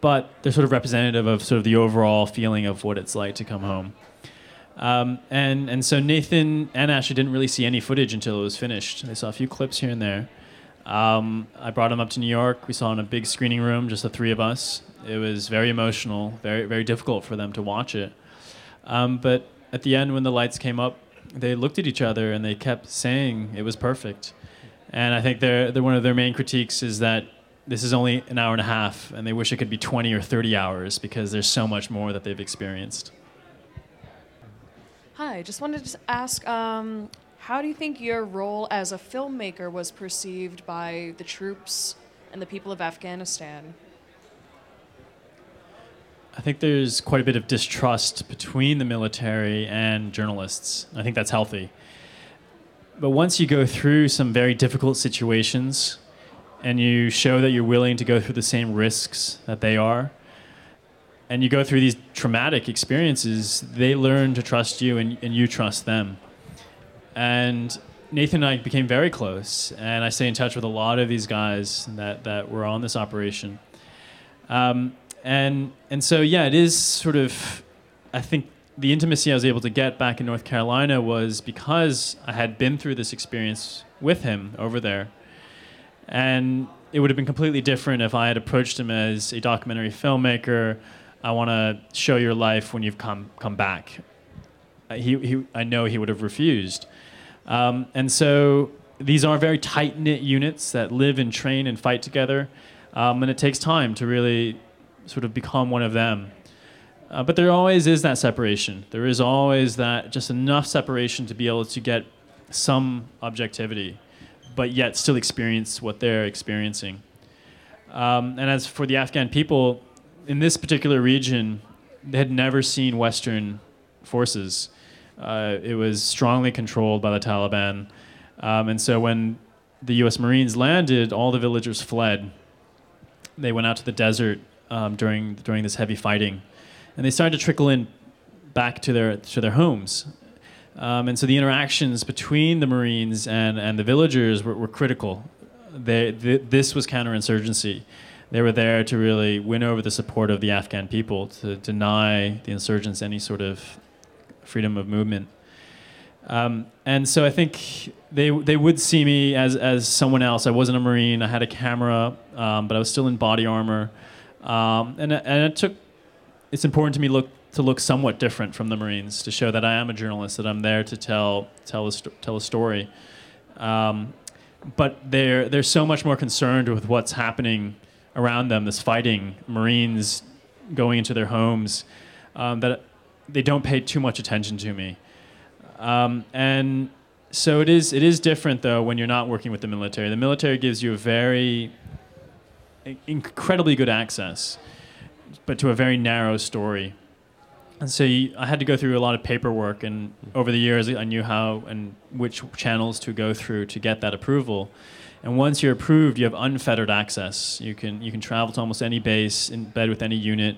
but 0.01 0.31
they're 0.41 0.51
sort 0.51 0.65
of 0.65 0.71
representative 0.71 1.27
of 1.27 1.43
sort 1.43 1.57
of 1.57 1.63
the 1.63 1.75
overall 1.75 2.25
feeling 2.25 2.65
of 2.65 2.83
what 2.83 2.97
it's 2.97 3.15
like 3.15 3.35
to 3.35 3.43
come 3.43 3.61
home. 3.61 3.93
Um, 4.77 5.19
and 5.29 5.69
and 5.69 5.85
so 5.85 5.99
Nathan 5.99 6.69
and 6.73 6.89
Ashley 6.89 7.13
didn't 7.13 7.31
really 7.31 7.47
see 7.47 7.65
any 7.65 7.79
footage 7.79 8.13
until 8.13 8.39
it 8.39 8.43
was 8.43 8.57
finished. 8.57 9.05
They 9.05 9.13
saw 9.13 9.29
a 9.29 9.31
few 9.31 9.47
clips 9.47 9.79
here 9.79 9.91
and 9.91 10.01
there. 10.01 10.29
Um, 10.85 11.47
I 11.57 11.71
brought 11.71 11.91
him 11.91 11.99
up 11.99 12.09
to 12.11 12.19
New 12.19 12.27
York. 12.27 12.67
We 12.67 12.73
saw 12.73 12.91
in 12.91 12.99
a 12.99 13.03
big 13.03 13.25
screening 13.25 13.61
room, 13.61 13.89
just 13.89 14.03
the 14.03 14.09
three 14.09 14.31
of 14.31 14.39
us. 14.39 14.81
It 15.07 15.17
was 15.17 15.47
very 15.47 15.69
emotional, 15.69 16.39
very 16.41 16.65
very 16.65 16.83
difficult 16.83 17.23
for 17.25 17.35
them 17.35 17.53
to 17.53 17.61
watch 17.61 17.95
it. 17.95 18.13
Um, 18.85 19.17
but 19.17 19.47
at 19.71 19.83
the 19.83 19.95
end, 19.95 20.13
when 20.13 20.23
the 20.23 20.31
lights 20.31 20.57
came 20.57 20.79
up, 20.79 20.97
they 21.33 21.55
looked 21.55 21.79
at 21.79 21.87
each 21.87 22.01
other 22.01 22.31
and 22.31 22.43
they 22.43 22.55
kept 22.55 22.89
saying 22.89 23.53
it 23.55 23.63
was 23.63 23.75
perfect. 23.75 24.33
And 24.91 25.15
I 25.15 25.21
think 25.21 25.39
they're, 25.39 25.71
they're 25.71 25.81
one 25.81 25.95
of 25.95 26.03
their 26.03 26.13
main 26.13 26.33
critiques 26.33 26.83
is 26.83 26.99
that 26.99 27.25
this 27.65 27.83
is 27.83 27.93
only 27.93 28.23
an 28.27 28.37
hour 28.37 28.53
and 28.53 28.61
a 28.61 28.65
half, 28.65 29.11
and 29.11 29.25
they 29.25 29.33
wish 29.33 29.51
it 29.51 29.57
could 29.57 29.69
be 29.69 29.77
20 29.77 30.13
or 30.13 30.21
30 30.21 30.55
hours 30.55 30.99
because 30.99 31.31
there's 31.31 31.47
so 31.47 31.67
much 31.67 31.89
more 31.89 32.13
that 32.13 32.23
they've 32.23 32.39
experienced. 32.39 33.11
Hi, 35.13 35.41
just 35.41 35.61
wanted 35.61 35.85
to 35.85 35.97
ask 36.07 36.45
um, 36.47 37.09
how 37.47 37.61
do 37.61 37.67
you 37.67 37.73
think 37.73 37.99
your 37.99 38.23
role 38.23 38.69
as 38.71 38.93
a 38.93 38.97
filmmaker 38.97 39.69
was 39.69 39.91
perceived 39.91 40.65
by 40.65 41.13
the 41.17 41.25
troops 41.25 41.95
and 42.31 42.41
the 42.41 42.45
people 42.45 42.71
of 42.71 42.79
Afghanistan? 42.79 43.73
I 46.37 46.41
think 46.41 46.61
there's 46.61 47.01
quite 47.01 47.19
a 47.19 47.23
bit 47.25 47.35
of 47.35 47.45
distrust 47.45 48.29
between 48.29 48.77
the 48.77 48.85
military 48.85 49.67
and 49.67 50.13
journalists. 50.13 50.87
I 50.95 51.03
think 51.03 51.15
that's 51.15 51.31
healthy. 51.31 51.69
But 52.97 53.09
once 53.09 53.41
you 53.41 53.45
go 53.45 53.65
through 53.65 54.07
some 54.07 54.31
very 54.31 54.53
difficult 54.53 54.95
situations 54.95 55.97
and 56.63 56.79
you 56.79 57.09
show 57.09 57.41
that 57.41 57.49
you're 57.49 57.65
willing 57.65 57.97
to 57.97 58.05
go 58.05 58.21
through 58.21 58.35
the 58.35 58.41
same 58.41 58.73
risks 58.73 59.39
that 59.47 59.59
they 59.59 59.75
are, 59.75 60.11
and 61.29 61.43
you 61.43 61.49
go 61.49 61.61
through 61.61 61.81
these 61.81 61.97
traumatic 62.13 62.69
experiences, 62.69 63.65
they 63.73 63.95
learn 63.95 64.33
to 64.33 64.41
trust 64.41 64.81
you 64.81 64.97
and, 64.97 65.17
and 65.21 65.35
you 65.35 65.45
trust 65.45 65.85
them. 65.85 66.17
And 67.15 67.77
Nathan 68.11 68.43
and 68.43 68.45
I 68.45 68.63
became 68.63 68.87
very 68.87 69.09
close, 69.09 69.71
and 69.73 70.03
I 70.03 70.09
stay 70.09 70.27
in 70.27 70.33
touch 70.33 70.55
with 70.55 70.63
a 70.63 70.67
lot 70.67 70.99
of 70.99 71.09
these 71.09 71.27
guys 71.27 71.87
that, 71.95 72.23
that 72.25 72.51
were 72.51 72.65
on 72.65 72.81
this 72.81 72.95
operation. 72.95 73.59
Um, 74.49 74.95
and 75.23 75.71
and 75.89 76.03
so 76.03 76.21
yeah, 76.21 76.45
it 76.45 76.53
is 76.53 76.77
sort 76.77 77.15
of. 77.15 77.63
I 78.13 78.21
think 78.21 78.49
the 78.77 78.91
intimacy 78.93 79.31
I 79.31 79.33
was 79.33 79.45
able 79.45 79.61
to 79.61 79.69
get 79.69 79.97
back 79.97 80.19
in 80.19 80.25
North 80.25 80.43
Carolina 80.43 81.01
was 81.01 81.41
because 81.41 82.15
I 82.27 82.33
had 82.33 82.57
been 82.57 82.77
through 82.77 82.95
this 82.95 83.13
experience 83.13 83.83
with 84.01 84.23
him 84.23 84.53
over 84.59 84.79
there, 84.79 85.09
and 86.07 86.67
it 86.91 86.99
would 86.99 87.09
have 87.09 87.15
been 87.15 87.25
completely 87.25 87.61
different 87.61 88.03
if 88.03 88.13
I 88.13 88.27
had 88.27 88.37
approached 88.37 88.79
him 88.79 88.91
as 88.91 89.33
a 89.33 89.39
documentary 89.39 89.89
filmmaker. 89.89 90.77
I 91.23 91.31
want 91.31 91.49
to 91.49 91.79
show 91.97 92.17
your 92.17 92.35
life 92.35 92.73
when 92.73 92.83
you've 92.83 92.97
come 92.97 93.31
come 93.39 93.55
back. 93.55 94.01
Uh, 94.89 94.95
He, 94.95 95.17
he, 95.17 95.45
I 95.55 95.63
know 95.63 95.85
he 95.85 95.97
would 95.97 96.09
have 96.09 96.21
refused. 96.21 96.85
Um, 97.45 97.87
and 97.93 98.11
so 98.11 98.71
these 98.99 99.25
are 99.25 99.37
very 99.37 99.57
tight 99.57 99.97
knit 99.97 100.21
units 100.21 100.71
that 100.71 100.91
live 100.91 101.19
and 101.19 101.31
train 101.31 101.67
and 101.67 101.79
fight 101.79 102.01
together. 102.01 102.49
Um, 102.93 103.23
and 103.23 103.29
it 103.29 103.37
takes 103.37 103.59
time 103.59 103.95
to 103.95 104.07
really 104.07 104.59
sort 105.05 105.25
of 105.25 105.33
become 105.33 105.69
one 105.69 105.81
of 105.81 105.93
them. 105.93 106.31
Uh, 107.09 107.23
but 107.23 107.35
there 107.35 107.51
always 107.51 107.85
is 107.85 108.01
that 108.01 108.17
separation. 108.17 108.85
There 108.89 109.05
is 109.05 109.21
always 109.21 109.75
that 109.75 110.11
just 110.11 110.29
enough 110.29 110.65
separation 110.65 111.25
to 111.27 111.33
be 111.33 111.47
able 111.47 111.65
to 111.65 111.79
get 111.79 112.05
some 112.49 113.05
objectivity, 113.21 113.99
but 114.55 114.71
yet 114.71 114.95
still 114.97 115.15
experience 115.15 115.81
what 115.81 115.99
they're 115.99 116.25
experiencing. 116.25 117.03
Um, 117.91 118.39
and 118.39 118.49
as 118.49 118.65
for 118.65 118.87
the 118.87 118.97
Afghan 118.97 119.29
people, 119.29 119.83
in 120.27 120.39
this 120.39 120.57
particular 120.57 121.01
region, 121.01 121.61
they 122.03 122.17
had 122.17 122.31
never 122.31 122.61
seen 122.61 122.97
Western 122.97 123.59
forces. 124.03 124.69
Uh, 125.17 125.57
it 125.61 125.75
was 125.75 126.01
strongly 126.03 126.51
controlled 126.51 127.01
by 127.01 127.17
the 127.17 127.19
Taliban. 127.19 127.87
Um, 128.39 128.69
and 128.69 128.81
so 128.81 128.99
when 128.99 129.37
the 129.81 129.95
US 129.95 130.19
Marines 130.19 130.55
landed, 130.55 131.11
all 131.11 131.31
the 131.31 131.39
villagers 131.39 131.81
fled. 131.81 132.31
They 133.37 133.51
went 133.51 133.67
out 133.67 133.77
to 133.77 133.85
the 133.85 133.91
desert 133.91 134.39
um, 134.69 134.95
during, 134.95 135.35
during 135.35 135.63
this 135.63 135.75
heavy 135.75 135.95
fighting. 135.95 136.41
And 136.95 137.05
they 137.05 137.11
started 137.11 137.37
to 137.37 137.43
trickle 137.43 137.69
in 137.69 137.87
back 138.53 138.81
to 138.83 138.93
their, 138.93 139.17
to 139.17 139.41
their 139.41 139.51
homes. 139.51 140.05
Um, 140.75 141.07
and 141.07 141.17
so 141.17 141.25
the 141.25 141.37
interactions 141.37 142.03
between 142.03 142.59
the 142.59 142.67
Marines 142.67 143.27
and, 143.27 143.59
and 143.59 143.77
the 143.77 143.83
villagers 143.83 144.43
were, 144.43 144.55
were 144.55 144.67
critical. 144.67 145.29
They, 145.71 146.11
th- 146.11 146.43
this 146.49 146.73
was 146.73 146.87
counterinsurgency. 146.87 147.83
They 148.31 148.41
were 148.41 148.51
there 148.51 148.83
to 148.83 148.97
really 148.97 149.39
win 149.39 149.61
over 149.61 149.81
the 149.81 149.91
support 149.91 150.31
of 150.31 150.41
the 150.41 150.49
Afghan 150.49 150.87
people, 150.87 151.27
to 151.27 151.55
deny 151.57 152.41
the 152.43 152.51
insurgents 152.51 153.01
any 153.01 153.19
sort 153.19 153.41
of 153.41 153.79
freedom 154.45 154.77
of 154.77 154.87
movement. 154.87 155.27
Um, 156.27 156.67
and 156.85 157.07
so 157.07 157.25
I 157.25 157.29
think 157.29 157.93
they 158.11 158.29
they 158.29 158.55
would 158.55 158.79
see 158.79 159.03
me 159.03 159.35
as 159.35 159.55
as 159.55 159.87
someone 159.87 160.21
else. 160.21 160.47
I 160.47 160.51
wasn't 160.51 160.77
a 160.77 160.79
Marine. 160.79 161.21
I 161.21 161.27
had 161.27 161.41
a 161.41 161.47
camera, 161.47 162.15
um, 162.35 162.67
but 162.67 162.75
I 162.75 162.79
was 162.79 162.89
still 162.89 163.07
in 163.07 163.17
body 163.17 163.45
armor. 163.45 163.91
Um, 164.41 164.95
and 164.99 165.11
and 165.11 165.51
it 165.51 165.55
took. 165.55 165.73
It's 166.51 166.65
important 166.65 166.93
to 166.95 167.01
me 167.01 167.09
look 167.09 167.29
to 167.53 167.61
look 167.61 167.79
somewhat 167.79 168.19
different 168.19 168.55
from 168.55 168.69
the 168.69 168.75
Marines 168.75 169.23
to 169.23 169.31
show 169.31 169.51
that 169.51 169.65
I 169.65 169.73
am 169.73 169.89
a 169.89 169.93
journalist. 169.93 170.37
That 170.37 170.47
I'm 170.47 170.61
there 170.61 170.83
to 170.83 170.97
tell 170.97 171.49
tell 171.65 171.87
a 171.87 171.91
tell 171.91 172.37
a 172.37 172.41
story. 172.41 172.89
Um, 173.57 174.13
but 174.75 174.99
they're 175.09 175.49
they're 175.49 175.63
so 175.63 175.85
much 175.85 176.05
more 176.05 176.15
concerned 176.15 176.69
with 176.69 176.87
what's 176.87 177.11
happening 177.11 177.75
around 178.15 178.47
them. 178.47 178.65
This 178.65 178.81
fighting, 178.81 179.35
Marines 179.47 180.23
going 180.73 180.99
into 180.99 181.13
their 181.13 181.25
homes, 181.25 181.83
um, 182.35 182.61
that 182.61 182.81
they 183.29 183.41
don't 183.41 183.63
pay 183.63 183.79
too 183.79 183.99
much 183.99 184.19
attention 184.19 184.57
to 184.57 184.73
me. 184.73 184.97
Um, 185.79 186.25
and 186.33 186.89
so 187.31 187.61
it 187.61 187.69
is. 187.69 187.93
It 187.93 188.03
is 188.03 188.19
different 188.19 188.61
though 188.61 188.83
when 188.83 188.97
you're 188.97 189.07
not 189.07 189.27
working 189.27 189.51
with 189.51 189.61
the 189.61 189.67
military. 189.67 190.09
The 190.09 190.15
military 190.15 190.57
gives 190.57 190.83
you 190.83 190.93
a 190.93 190.97
very 190.97 191.71
incredibly 193.07 193.75
good 193.75 193.89
access, 193.89 194.57
but 195.45 195.57
to 195.59 195.69
a 195.69 195.75
very 195.75 195.97
narrow 195.97 196.37
story. 196.37 196.93
And 197.79 197.89
so 197.89 198.03
you, 198.03 198.33
I 198.37 198.45
had 198.45 198.59
to 198.59 198.65
go 198.65 198.77
through 198.77 198.97
a 198.97 199.01
lot 199.01 199.15
of 199.15 199.23
paperwork, 199.23 199.83
and 199.83 200.13
over 200.35 200.51
the 200.51 200.59
years, 200.59 200.87
I 200.87 201.03
knew 201.03 201.23
how 201.23 201.63
and 201.67 201.95
which 202.11 202.41
channels 202.55 202.99
to 203.01 203.13
go 203.13 203.33
through 203.33 203.65
to 203.67 203.79
get 203.79 203.99
that 204.01 204.13
approval. 204.13 204.69
And 205.23 205.37
once 205.37 205.63
you're 205.63 205.73
approved, 205.73 206.17
you 206.17 206.25
have 206.25 206.33
unfettered 206.33 206.89
access. 206.89 207.59
You 207.59 207.73
can 207.73 208.01
you 208.01 208.11
can 208.11 208.21
travel 208.21 208.53
to 208.53 208.61
almost 208.61 208.81
any 208.81 208.99
base, 208.99 209.49
in 209.49 209.65
bed 209.65 209.89
with 209.89 210.01
any 210.01 210.15
unit, 210.15 210.57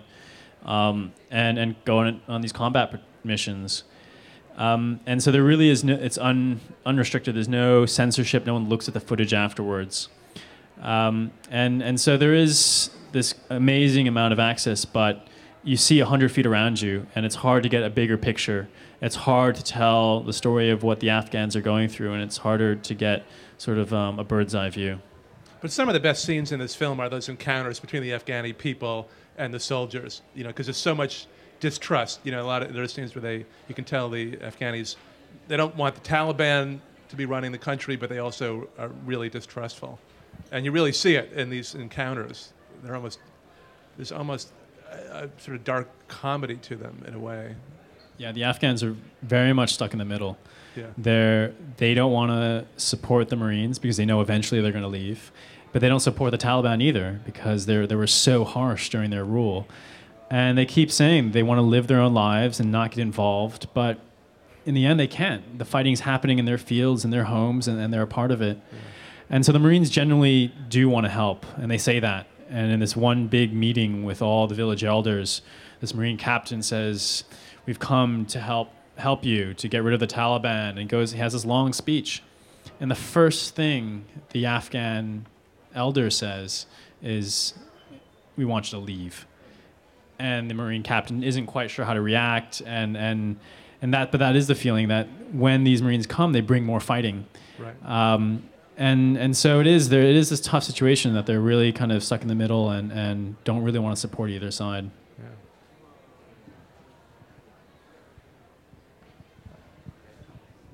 um, 0.66 1.14
and 1.32 1.58
and 1.58 1.76
go 1.86 2.00
on 2.00 2.22
on 2.28 2.42
these 2.42 2.52
combat 2.52 3.02
missions. 3.24 3.84
Um, 4.58 5.02
and 5.06 5.22
so 5.22 5.32
there 5.32 5.44
really 5.44 5.70
is 5.70 5.84
no, 5.84 5.96
it's 5.96 6.18
un, 6.18 6.62
unrestricted. 6.86 7.36
There's 7.36 7.50
no 7.50 7.86
censorship. 7.86 8.46
No 8.46 8.54
one 8.54 8.70
looks 8.70 8.88
at 8.88 8.94
the 8.94 9.00
footage 9.00 9.34
afterwards. 9.34 10.10
Um, 10.82 11.32
and 11.50 11.82
and 11.82 12.00
so 12.00 12.18
there 12.18 12.34
is 12.34 12.90
this 13.12 13.34
amazing 13.50 14.08
amount 14.08 14.34
of 14.34 14.40
access, 14.40 14.86
but 14.86 15.28
you 15.64 15.78
see 15.78 16.00
100 16.00 16.32
feet 16.32 16.46
around 16.46 16.82
you, 16.82 17.08
and 17.16 17.26
it's 17.26 17.36
hard 17.36 17.64
to 17.64 17.70
get 17.70 17.84
a 17.84 17.90
bigger 17.90 18.18
picture. 18.18 18.68
It's 19.02 19.16
hard 19.16 19.56
to 19.56 19.64
tell 19.64 20.22
the 20.22 20.34
story 20.34 20.70
of 20.70 20.84
what 20.84 21.00
the 21.00 21.10
Afghans 21.10 21.56
are 21.56 21.62
going 21.62 21.90
through, 21.90 22.14
and 22.14 22.22
it's 22.22 22.38
harder 22.38 22.76
to 22.76 22.94
get 22.94 23.26
sort 23.58 23.78
of 23.78 23.94
um, 23.94 24.20
a 24.20 24.24
bird's 24.24 24.54
eye 24.54 24.70
view. 24.70 25.00
But 25.62 25.72
some 25.72 25.90
of 25.90 25.94
the 25.94 26.00
best 26.00 26.24
scenes 26.24 26.52
in 26.52 26.60
this 26.60 26.76
film 26.76 27.00
are 27.00 27.10
those 27.10 27.30
encounters 27.30 27.80
between 27.80 28.04
the 28.04 28.12
Afghani 28.12 28.56
people 28.56 29.10
and 29.38 29.54
the 29.54 29.60
soldiers, 29.60 30.22
you 30.34 30.44
know, 30.44 30.50
because 30.50 30.68
there's 30.68 30.78
so 30.78 30.96
much 30.96 31.28
distrust. 31.60 32.20
You 32.24 32.32
know, 32.32 32.42
a 32.42 32.48
lot 32.48 32.64
of 32.64 32.74
there 32.74 32.84
are 32.84 32.88
scenes 32.88 33.16
where 33.16 33.22
they, 33.22 33.46
you 33.68 33.76
can 33.76 33.86
tell 33.86 34.10
the 34.10 34.38
Afghanis, 34.38 34.96
they 35.48 35.58
don't 35.58 35.76
want 35.76 35.96
the 35.96 36.02
Taliban 36.02 36.80
to 37.10 37.16
be 37.16 37.26
running 37.26 37.52
the 37.52 37.58
country, 37.58 37.96
but 37.96 38.10
they 38.10 38.20
also 38.20 38.68
are 38.78 38.90
really 39.06 39.30
distrustful, 39.30 40.00
and 40.52 40.66
you 40.66 40.72
really 40.72 40.92
see 40.92 41.16
it 41.16 41.32
in 41.34 41.50
these 41.50 41.76
encounters. 41.76 42.54
They're 42.84 42.96
almost, 42.96 43.20
there's 43.98 44.12
almost 44.12 44.52
a, 44.92 45.26
a 45.26 45.30
sort 45.38 45.56
of 45.56 45.64
dark 45.64 45.90
comedy 46.08 46.58
to 46.58 46.76
them 46.76 47.04
in 47.08 47.14
a 47.14 47.20
way. 47.20 47.56
Yeah, 48.18 48.32
the 48.32 48.44
Afghans 48.44 48.84
are 48.84 48.96
very 49.22 49.54
much 49.54 49.74
stuck 49.74 49.92
in 49.94 50.00
the 50.00 50.06
middle. 50.06 50.38
Yeah. 50.76 50.88
They're 50.98 51.54
they 51.78 51.94
don't 51.94 52.12
want 52.12 52.32
to 52.32 52.66
support 52.78 53.30
the 53.30 53.36
Marines 53.36 53.80
because 53.80 53.98
they 53.98 54.06
know 54.06 54.22
eventually 54.22 54.62
they're 54.62 54.72
going 54.72 54.84
to 54.84 54.90
leave, 54.90 55.32
but 55.76 55.82
they 55.82 55.90
don't 55.90 56.00
support 56.00 56.32
the 56.32 56.38
Taliban 56.38 56.82
either 56.82 57.20
because 57.26 57.66
they 57.66 57.86
they 57.86 57.98
were 57.98 58.08
so 58.08 58.46
harsh 58.46 58.88
during 58.88 59.10
their 59.10 59.26
rule, 59.26 59.68
and 60.32 60.58
they 60.58 60.66
keep 60.66 60.90
saying 60.90 61.34
they 61.34 61.44
want 61.44 61.58
to 61.58 61.64
live 61.64 61.88
their 61.88 62.00
own 62.00 62.14
lives 62.14 62.62
and 62.62 62.72
not 62.72 62.92
get 62.92 63.00
involved, 63.00 63.68
but 63.74 64.00
in 64.66 64.74
the 64.74 64.86
end 64.86 64.98
they 65.02 65.08
can't. 65.08 65.60
The 65.60 65.66
fighting's 65.66 66.00
happening 66.00 66.40
in 66.40 66.46
their 66.46 66.58
fields, 66.58 67.04
in 67.04 67.12
their 67.12 67.26
homes, 67.26 67.68
and, 67.68 67.78
and 67.78 67.94
they're 67.94 68.04
a 68.04 68.08
part 68.08 68.32
of 68.32 68.42
it. 68.42 68.58
Yeah. 68.72 68.78
And 69.30 69.46
so 69.46 69.52
the 69.52 69.60
Marines 69.60 69.90
generally 69.90 70.54
do 70.70 70.88
want 70.88 71.08
to 71.08 71.10
help, 71.10 71.46
and 71.58 71.70
they 71.70 71.78
say 71.78 72.00
that. 72.00 72.28
And 72.50 72.72
in 72.72 72.80
this 72.80 72.96
one 72.96 73.28
big 73.28 73.52
meeting 73.52 74.06
with 74.06 74.22
all 74.22 74.48
the 74.48 74.56
village 74.56 74.86
elders, 74.86 75.42
this 75.82 75.94
Marine 75.94 76.16
captain 76.16 76.62
says, 76.62 77.26
"We've 77.66 77.80
come 77.80 78.26
to 78.28 78.40
help 78.40 78.70
help 78.96 79.26
you 79.26 79.54
to 79.56 79.68
get 79.68 79.84
rid 79.84 79.94
of 79.94 80.00
the 80.00 80.08
Taliban." 80.08 80.80
And 80.80 80.88
goes, 80.88 81.12
he 81.12 81.20
has 81.20 81.34
this 81.34 81.44
long 81.44 81.74
speech, 81.74 82.24
and 82.80 82.90
the 82.90 82.96
first 82.96 83.56
thing 83.56 84.06
the 84.32 84.46
Afghan 84.46 85.26
elder 85.76 86.10
says 86.10 86.66
is, 87.02 87.54
"We 88.38 88.46
want 88.46 88.72
you 88.72 88.80
to 88.80 88.84
leave." 88.84 89.28
And 90.18 90.50
the 90.50 90.54
Marine 90.54 90.84
captain 90.84 91.24
isn't 91.24 91.46
quite 91.46 91.70
sure 91.70 91.86
how 91.86 91.94
to 91.94 92.02
react, 92.02 92.62
and 92.66 92.96
and 92.98 93.38
and 93.82 93.94
that, 93.94 94.12
but 94.12 94.20
that 94.20 94.36
is 94.36 94.48
the 94.48 94.56
feeling 94.56 94.88
that 94.88 95.08
when 95.32 95.64
these 95.64 95.82
Marines 95.82 96.08
come, 96.08 96.32
they 96.32 96.42
bring 96.42 96.64
more 96.64 96.80
fighting. 96.80 97.26
Right. 97.60 97.76
Um, 97.86 98.50
and 98.78 99.18
and 99.18 99.36
so 99.36 99.60
it 99.60 99.68
is 99.68 99.90
there 99.90 100.02
it 100.02 100.16
is 100.16 100.30
this 100.30 100.42
tough 100.42 100.64
situation 100.64 101.14
that 101.14 101.26
they're 101.26 101.40
really 101.40 101.72
kind 101.72 101.92
of 101.92 102.04
stuck 102.04 102.22
in 102.22 102.28
the 102.28 102.36
middle 102.36 102.70
and 102.70 102.92
and 102.92 103.42
don't 103.44 103.64
really 103.64 103.80
want 103.80 103.96
to 103.96 104.00
support 104.00 104.30
either 104.30 104.52
side 104.52 104.90
yeah. 105.18 105.26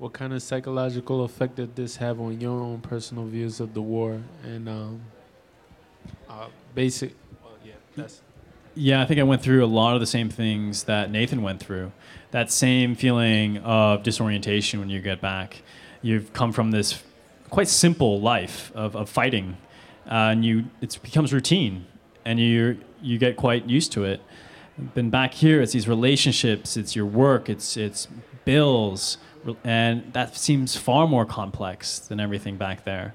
What 0.02 0.12
kind 0.12 0.32
of 0.32 0.42
psychological 0.42 1.22
effect 1.22 1.54
did 1.54 1.76
this 1.76 1.94
have 1.94 2.18
on 2.20 2.40
your 2.40 2.60
own 2.60 2.80
personal 2.80 3.24
views 3.24 3.60
of 3.60 3.72
the 3.72 3.80
war? 3.80 4.20
And 4.42 4.68
um, 4.68 5.00
uh, 6.28 6.48
basic 6.74 7.14
well, 7.40 7.52
yeah 7.64 7.74
that's 7.94 8.20
yeah 8.74 9.00
i 9.00 9.04
think 9.04 9.20
i 9.20 9.22
went 9.22 9.42
through 9.42 9.62
a 9.64 9.66
lot 9.66 9.94
of 9.94 10.00
the 10.00 10.06
same 10.06 10.28
things 10.28 10.84
that 10.84 11.10
nathan 11.10 11.40
went 11.40 11.60
through. 11.60 11.92
That 12.32 12.50
same 12.50 12.96
feeling 12.96 13.58
of 13.58 14.02
disorientation 14.02 14.80
when 14.80 14.88
you 14.88 15.00
get 15.00 15.20
back. 15.20 15.62
You've 16.00 16.32
come 16.32 16.50
from 16.50 16.72
this 16.72 17.00
quite 17.50 17.68
simple 17.68 18.20
life 18.20 18.72
of, 18.74 18.96
of 18.96 19.08
fighting, 19.08 19.56
uh, 20.06 20.32
and 20.32 20.44
you 20.44 20.64
it 20.80 20.98
becomes 21.00 21.32
routine, 21.32 21.86
and 22.24 22.40
you 22.40 22.78
you 23.00 23.18
get 23.18 23.36
quite 23.36 23.68
used 23.68 23.92
to 23.92 24.04
it. 24.04 24.20
But 24.94 25.12
back 25.12 25.34
here, 25.34 25.60
it's 25.60 25.74
these 25.74 25.86
relationships, 25.86 26.76
it's 26.76 26.96
your 26.96 27.06
work, 27.06 27.48
it's 27.48 27.76
it's 27.76 28.08
bills, 28.44 29.18
and 29.64 30.12
that 30.12 30.36
seems 30.36 30.76
far 30.76 31.06
more 31.06 31.24
complex 31.24 31.98
than 31.98 32.20
everything 32.20 32.56
back 32.56 32.84
there. 32.84 33.14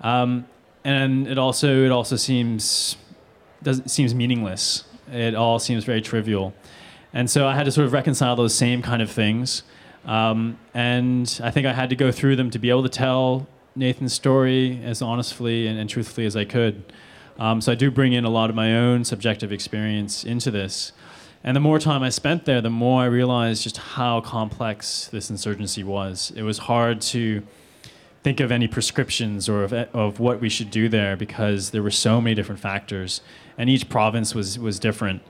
Um, 0.00 0.46
and 0.84 1.26
it 1.26 1.38
also 1.38 1.84
it 1.84 1.90
also 1.90 2.16
seems 2.16 2.96
does 3.62 3.82
seems 3.86 4.14
meaningless. 4.14 4.84
It 5.12 5.34
all 5.34 5.58
seems 5.58 5.84
very 5.84 6.00
trivial, 6.00 6.54
and 7.12 7.30
so 7.30 7.46
I 7.46 7.54
had 7.54 7.64
to 7.64 7.72
sort 7.72 7.86
of 7.86 7.92
reconcile 7.92 8.36
those 8.36 8.54
same 8.54 8.82
kind 8.82 9.02
of 9.02 9.10
things. 9.10 9.62
Um, 10.04 10.58
and 10.74 11.40
I 11.42 11.50
think 11.50 11.66
I 11.66 11.72
had 11.72 11.88
to 11.90 11.96
go 11.96 12.12
through 12.12 12.36
them 12.36 12.50
to 12.50 12.58
be 12.58 12.68
able 12.68 12.82
to 12.82 12.90
tell 12.90 13.46
Nathan's 13.74 14.12
story 14.12 14.80
as 14.84 15.00
honestly 15.00 15.66
and, 15.66 15.78
and 15.78 15.88
truthfully 15.88 16.26
as 16.26 16.36
I 16.36 16.44
could. 16.44 16.92
Um, 17.38 17.60
so 17.60 17.72
I 17.72 17.74
do 17.74 17.90
bring 17.90 18.12
in 18.12 18.24
a 18.24 18.28
lot 18.28 18.50
of 18.50 18.56
my 18.56 18.76
own 18.76 19.04
subjective 19.04 19.50
experience 19.50 20.24
into 20.24 20.50
this. 20.50 20.92
And 21.46 21.54
the 21.54 21.60
more 21.60 21.78
time 21.78 22.02
I 22.02 22.08
spent 22.08 22.46
there, 22.46 22.62
the 22.62 22.70
more 22.70 23.02
I 23.02 23.04
realized 23.04 23.62
just 23.62 23.76
how 23.76 24.22
complex 24.22 25.08
this 25.08 25.28
insurgency 25.28 25.84
was. 25.84 26.32
It 26.34 26.42
was 26.42 26.56
hard 26.56 27.02
to 27.02 27.42
think 28.22 28.40
of 28.40 28.50
any 28.50 28.66
prescriptions 28.66 29.46
or 29.46 29.62
of, 29.62 29.72
of 29.74 30.18
what 30.18 30.40
we 30.40 30.48
should 30.48 30.70
do 30.70 30.88
there 30.88 31.16
because 31.16 31.70
there 31.70 31.82
were 31.82 31.90
so 31.90 32.18
many 32.18 32.34
different 32.34 32.62
factors, 32.62 33.20
and 33.58 33.68
each 33.68 33.90
province 33.90 34.34
was 34.34 34.58
was 34.58 34.78
different. 34.78 35.22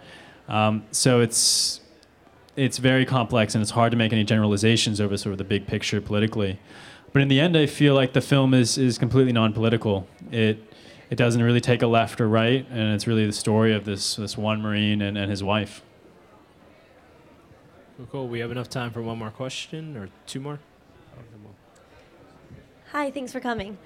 Um, 0.48 0.84
so 0.92 1.20
it's 1.20 1.80
it's 2.54 2.78
very 2.78 3.04
complex 3.04 3.56
and 3.56 3.62
it's 3.62 3.72
hard 3.72 3.90
to 3.90 3.96
make 3.96 4.12
any 4.12 4.22
generalizations 4.22 5.00
over 5.00 5.16
sort 5.16 5.32
of 5.32 5.38
the 5.38 5.44
big 5.44 5.66
picture 5.66 6.00
politically. 6.00 6.60
But 7.12 7.22
in 7.22 7.28
the 7.28 7.40
end, 7.40 7.56
I 7.56 7.66
feel 7.66 7.94
like 7.94 8.12
the 8.12 8.20
film 8.20 8.54
is, 8.54 8.78
is 8.78 8.98
completely 8.98 9.32
non-political. 9.32 10.06
It 10.30 10.62
it 11.10 11.16
doesn't 11.16 11.42
really 11.42 11.60
take 11.60 11.82
a 11.82 11.88
left 11.88 12.20
or 12.20 12.28
right, 12.28 12.64
and 12.70 12.94
it's 12.94 13.08
really 13.08 13.26
the 13.26 13.32
story 13.32 13.74
of 13.74 13.84
this 13.84 14.14
this 14.14 14.38
one 14.38 14.62
Marine 14.62 15.02
and, 15.02 15.18
and 15.18 15.28
his 15.28 15.42
wife. 15.42 15.82
Cool, 17.96 18.06
cool. 18.10 18.28
We 18.28 18.40
have 18.40 18.50
enough 18.50 18.68
time 18.68 18.90
for 18.90 19.02
one 19.02 19.18
more 19.18 19.30
question 19.30 19.96
or 19.96 20.08
two 20.26 20.40
more. 20.40 20.58
Hi, 22.90 23.10
thanks 23.10 23.32
for 23.32 23.40
coming. 23.40 23.78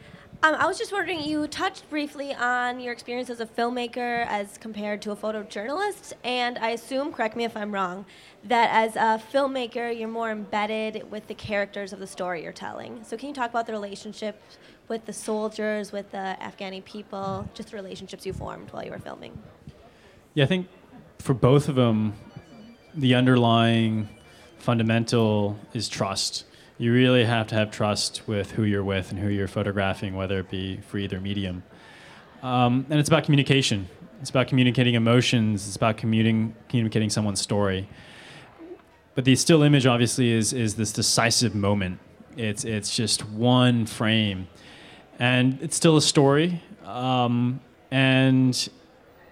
Um, 0.42 0.55
I 0.55 0.66
was 0.66 0.79
just 0.79 0.92
wondering, 0.92 1.21
you 1.23 1.49
touched 1.49 1.88
briefly 1.90 2.33
on 2.33 2.79
your 2.79 2.92
experience 2.92 3.29
as 3.29 3.40
a 3.40 3.47
filmmaker 3.47 4.25
as 4.27 4.57
compared 4.57 5.03
to 5.03 5.11
a 5.11 5.16
photojournalist, 5.16 6.12
and 6.23 6.59
I 6.59 6.71
assume, 6.71 7.12
correct 7.12 7.35
me 7.35 7.44
if 7.44 7.57
I'm 7.57 7.73
wrong, 7.73 8.07
that 8.44 8.71
as 8.71 8.94
a 8.94 9.21
filmmaker, 9.33 9.99
you're 9.99 10.09
more 10.09 10.31
embedded 10.31 11.11
with 11.11 11.27
the 11.27 11.35
characters 11.35 11.92
of 11.92 11.99
the 11.99 12.07
story 12.07 12.44
you're 12.44 12.53
telling. 12.53 13.03
So, 13.03 13.16
can 13.16 13.31
you 13.31 13.35
talk 13.35 13.51
about 13.51 13.66
the 13.66 13.73
relationship 13.73 14.40
with 14.87 15.07
the 15.07 15.12
soldiers, 15.12 15.90
with 15.90 16.11
the 16.12 16.37
Afghani 16.40 16.85
people, 16.85 17.49
just 17.55 17.71
the 17.71 17.77
relationships 17.77 18.25
you 18.25 18.33
formed 18.33 18.71
while 18.73 18.85
you 18.85 18.92
were 18.92 19.01
filming? 19.01 19.37
Yeah, 20.35 20.44
I 20.44 20.47
think 20.47 20.68
for 21.18 21.35
both 21.35 21.68
of 21.68 21.75
them, 21.75 22.12
the 22.99 23.15
underlying 23.15 24.09
fundamental 24.59 25.57
is 25.73 25.89
trust. 25.89 26.45
You 26.79 26.93
really 26.93 27.25
have 27.25 27.47
to 27.49 27.55
have 27.55 27.71
trust 27.71 28.27
with 28.27 28.51
who 28.53 28.65
you're 28.65 28.85
with 28.85 29.11
and 29.13 29.21
who 29.21 29.29
you're 29.29 29.49
photographing, 29.49 30.17
whether 30.17 30.41
it 30.41 30.51
be 30.51 30.79
for 30.79 30.99
either 30.99 31.21
medium. 31.21 31.63
Um, 32.43 32.87
and 32.91 32.99
it's 32.99 33.09
about 33.09 33.25
communication. 33.25 33.89
It's 34.21 34.31
about 34.31 34.49
communicating 34.49 34.95
emotions. 34.95 35.67
It's 35.67 35.77
about 35.77 35.97
commuting, 35.97 36.55
communicating 36.69 37.09
someone's 37.09 37.41
story. 37.41 37.89
But 39.15 39.25
the 39.25 39.37
still 39.37 39.63
image, 39.63 39.87
obviously, 39.87 40.33
is 40.33 40.53
is 40.53 40.75
this 40.75 40.93
decisive 40.93 41.55
moment. 41.55 41.99
It's 42.37 42.65
it's 42.65 42.95
just 42.95 43.29
one 43.29 43.87
frame, 43.87 44.47
and 45.19 45.59
it's 45.61 45.77
still 45.77 45.97
a 45.97 46.03
story. 46.03 46.63
Um, 46.85 47.61
and 47.91 48.69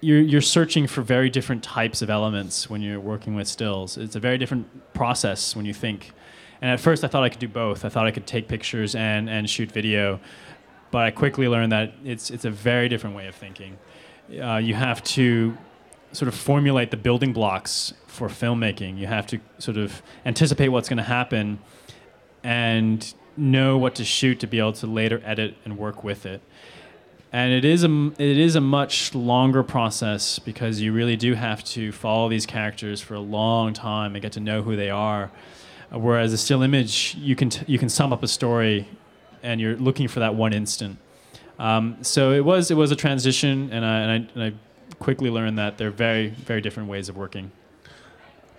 you're, 0.01 0.21
you're 0.21 0.41
searching 0.41 0.87
for 0.87 1.03
very 1.03 1.31
different 1.31 1.63
types 1.63 2.03
of 2.03 2.11
elements 2.11 2.69
when 2.69 2.83
you're 2.83 3.01
working 3.01 3.35
with 3.35 3.49
stills. 3.49 3.97
It's 3.97 4.17
a 4.17 4.21
very 4.21 4.39
different 4.39 4.93
process 4.95 5.57
when 5.57 5.65
you 5.65 5.75
think. 5.75 6.13
And 6.61 6.71
at 6.71 6.81
first, 6.81 7.05
I 7.05 7.09
thought 7.09 7.23
I 7.23 7.29
could 7.29 7.41
do 7.41 7.49
both. 7.49 7.85
I 7.85 7.89
thought 7.89 8.07
I 8.07 8.11
could 8.11 8.27
take 8.27 8.49
pictures 8.49 8.95
and, 8.95 9.29
and 9.29 9.49
shoot 9.49 9.71
video, 9.71 10.21
but 10.91 11.03
I 11.03 11.11
quickly 11.11 11.49
learned 11.49 11.73
that 11.73 11.95
it's, 12.05 12.31
it's 12.31 12.45
a 12.45 12.51
very 12.51 12.89
different 12.89 13.17
way 13.17 13.27
of 13.27 13.35
thinking. 13.35 13.79
Uh, 14.41 14.57
you 14.57 14.75
have 14.75 15.03
to 15.05 15.57
sort 16.13 16.29
of 16.29 16.35
formulate 16.35 16.91
the 16.91 16.97
building 16.97 17.33
blocks 17.33 17.93
for 18.07 18.29
filmmaking. 18.29 18.99
You 18.99 19.07
have 19.07 19.27
to 19.29 19.41
sort 19.59 19.77
of 19.77 20.03
anticipate 20.25 20.69
what's 20.69 20.89
going 20.89 20.97
to 20.99 21.03
happen 21.03 21.59
and 22.43 23.15
know 23.37 23.77
what 23.77 23.95
to 23.97 24.05
shoot 24.05 24.41
to 24.41 24.47
be 24.47 24.59
able 24.59 24.73
to 24.73 24.87
later 24.87 25.21
edit 25.25 25.57
and 25.65 25.77
work 25.77 26.03
with 26.03 26.25
it 26.25 26.41
and 27.33 27.53
it 27.53 27.65
is 27.65 27.85
a 27.85 28.13
it 28.19 28.39
is 28.39 28.57
a 28.57 28.61
much 28.61 29.15
longer 29.15 29.63
process 29.63 30.39
because 30.39 30.81
you 30.81 30.93
really 30.93 31.17
do 31.17 31.35
have 31.35 31.65
to 31.65 31.93
follow 31.93 32.29
these 32.29 32.47
characters 32.47 33.01
for 33.01 33.15
a 33.15 33.21
long 33.21 33.73
time 33.73 34.15
and 34.15 34.23
get 34.23 34.33
to 34.33 34.41
know 34.41 34.63
who 34.63 34.77
they 34.77 34.91
are. 34.91 35.31
Uh, 35.93 35.99
whereas 35.99 36.33
a 36.33 36.39
still 36.39 36.63
image, 36.63 37.17
you 37.19 37.37
can 37.37 37.51
t- 37.51 37.65
you 37.67 37.79
can 37.79 37.89
sum 37.89 38.13
up 38.13 38.23
a 38.23 38.29
story, 38.29 38.89
and 39.43 39.61
you're 39.61 39.77
looking 39.77 40.09
for 40.09 40.21
that 40.21 40.35
one 40.35 40.53
instant. 40.53 40.99
Um, 41.59 41.99
so 42.03 42.33
it 42.33 42.45
was 42.45 42.71
it 42.71 42.77
was 42.77 42.91
a 42.91 42.97
transition, 42.97 43.71
and 43.73 43.85
I, 43.85 44.01
and 44.01 44.11
I, 44.11 44.33
and 44.35 44.43
I 44.55 44.95
quickly 44.99 45.31
learned 45.31 45.59
that 45.59 45.79
they're 45.79 45.91
very 45.91 46.29
very 46.29 46.61
different 46.61 46.89
ways 46.89 47.09
of 47.09 47.17
working. 47.17 47.51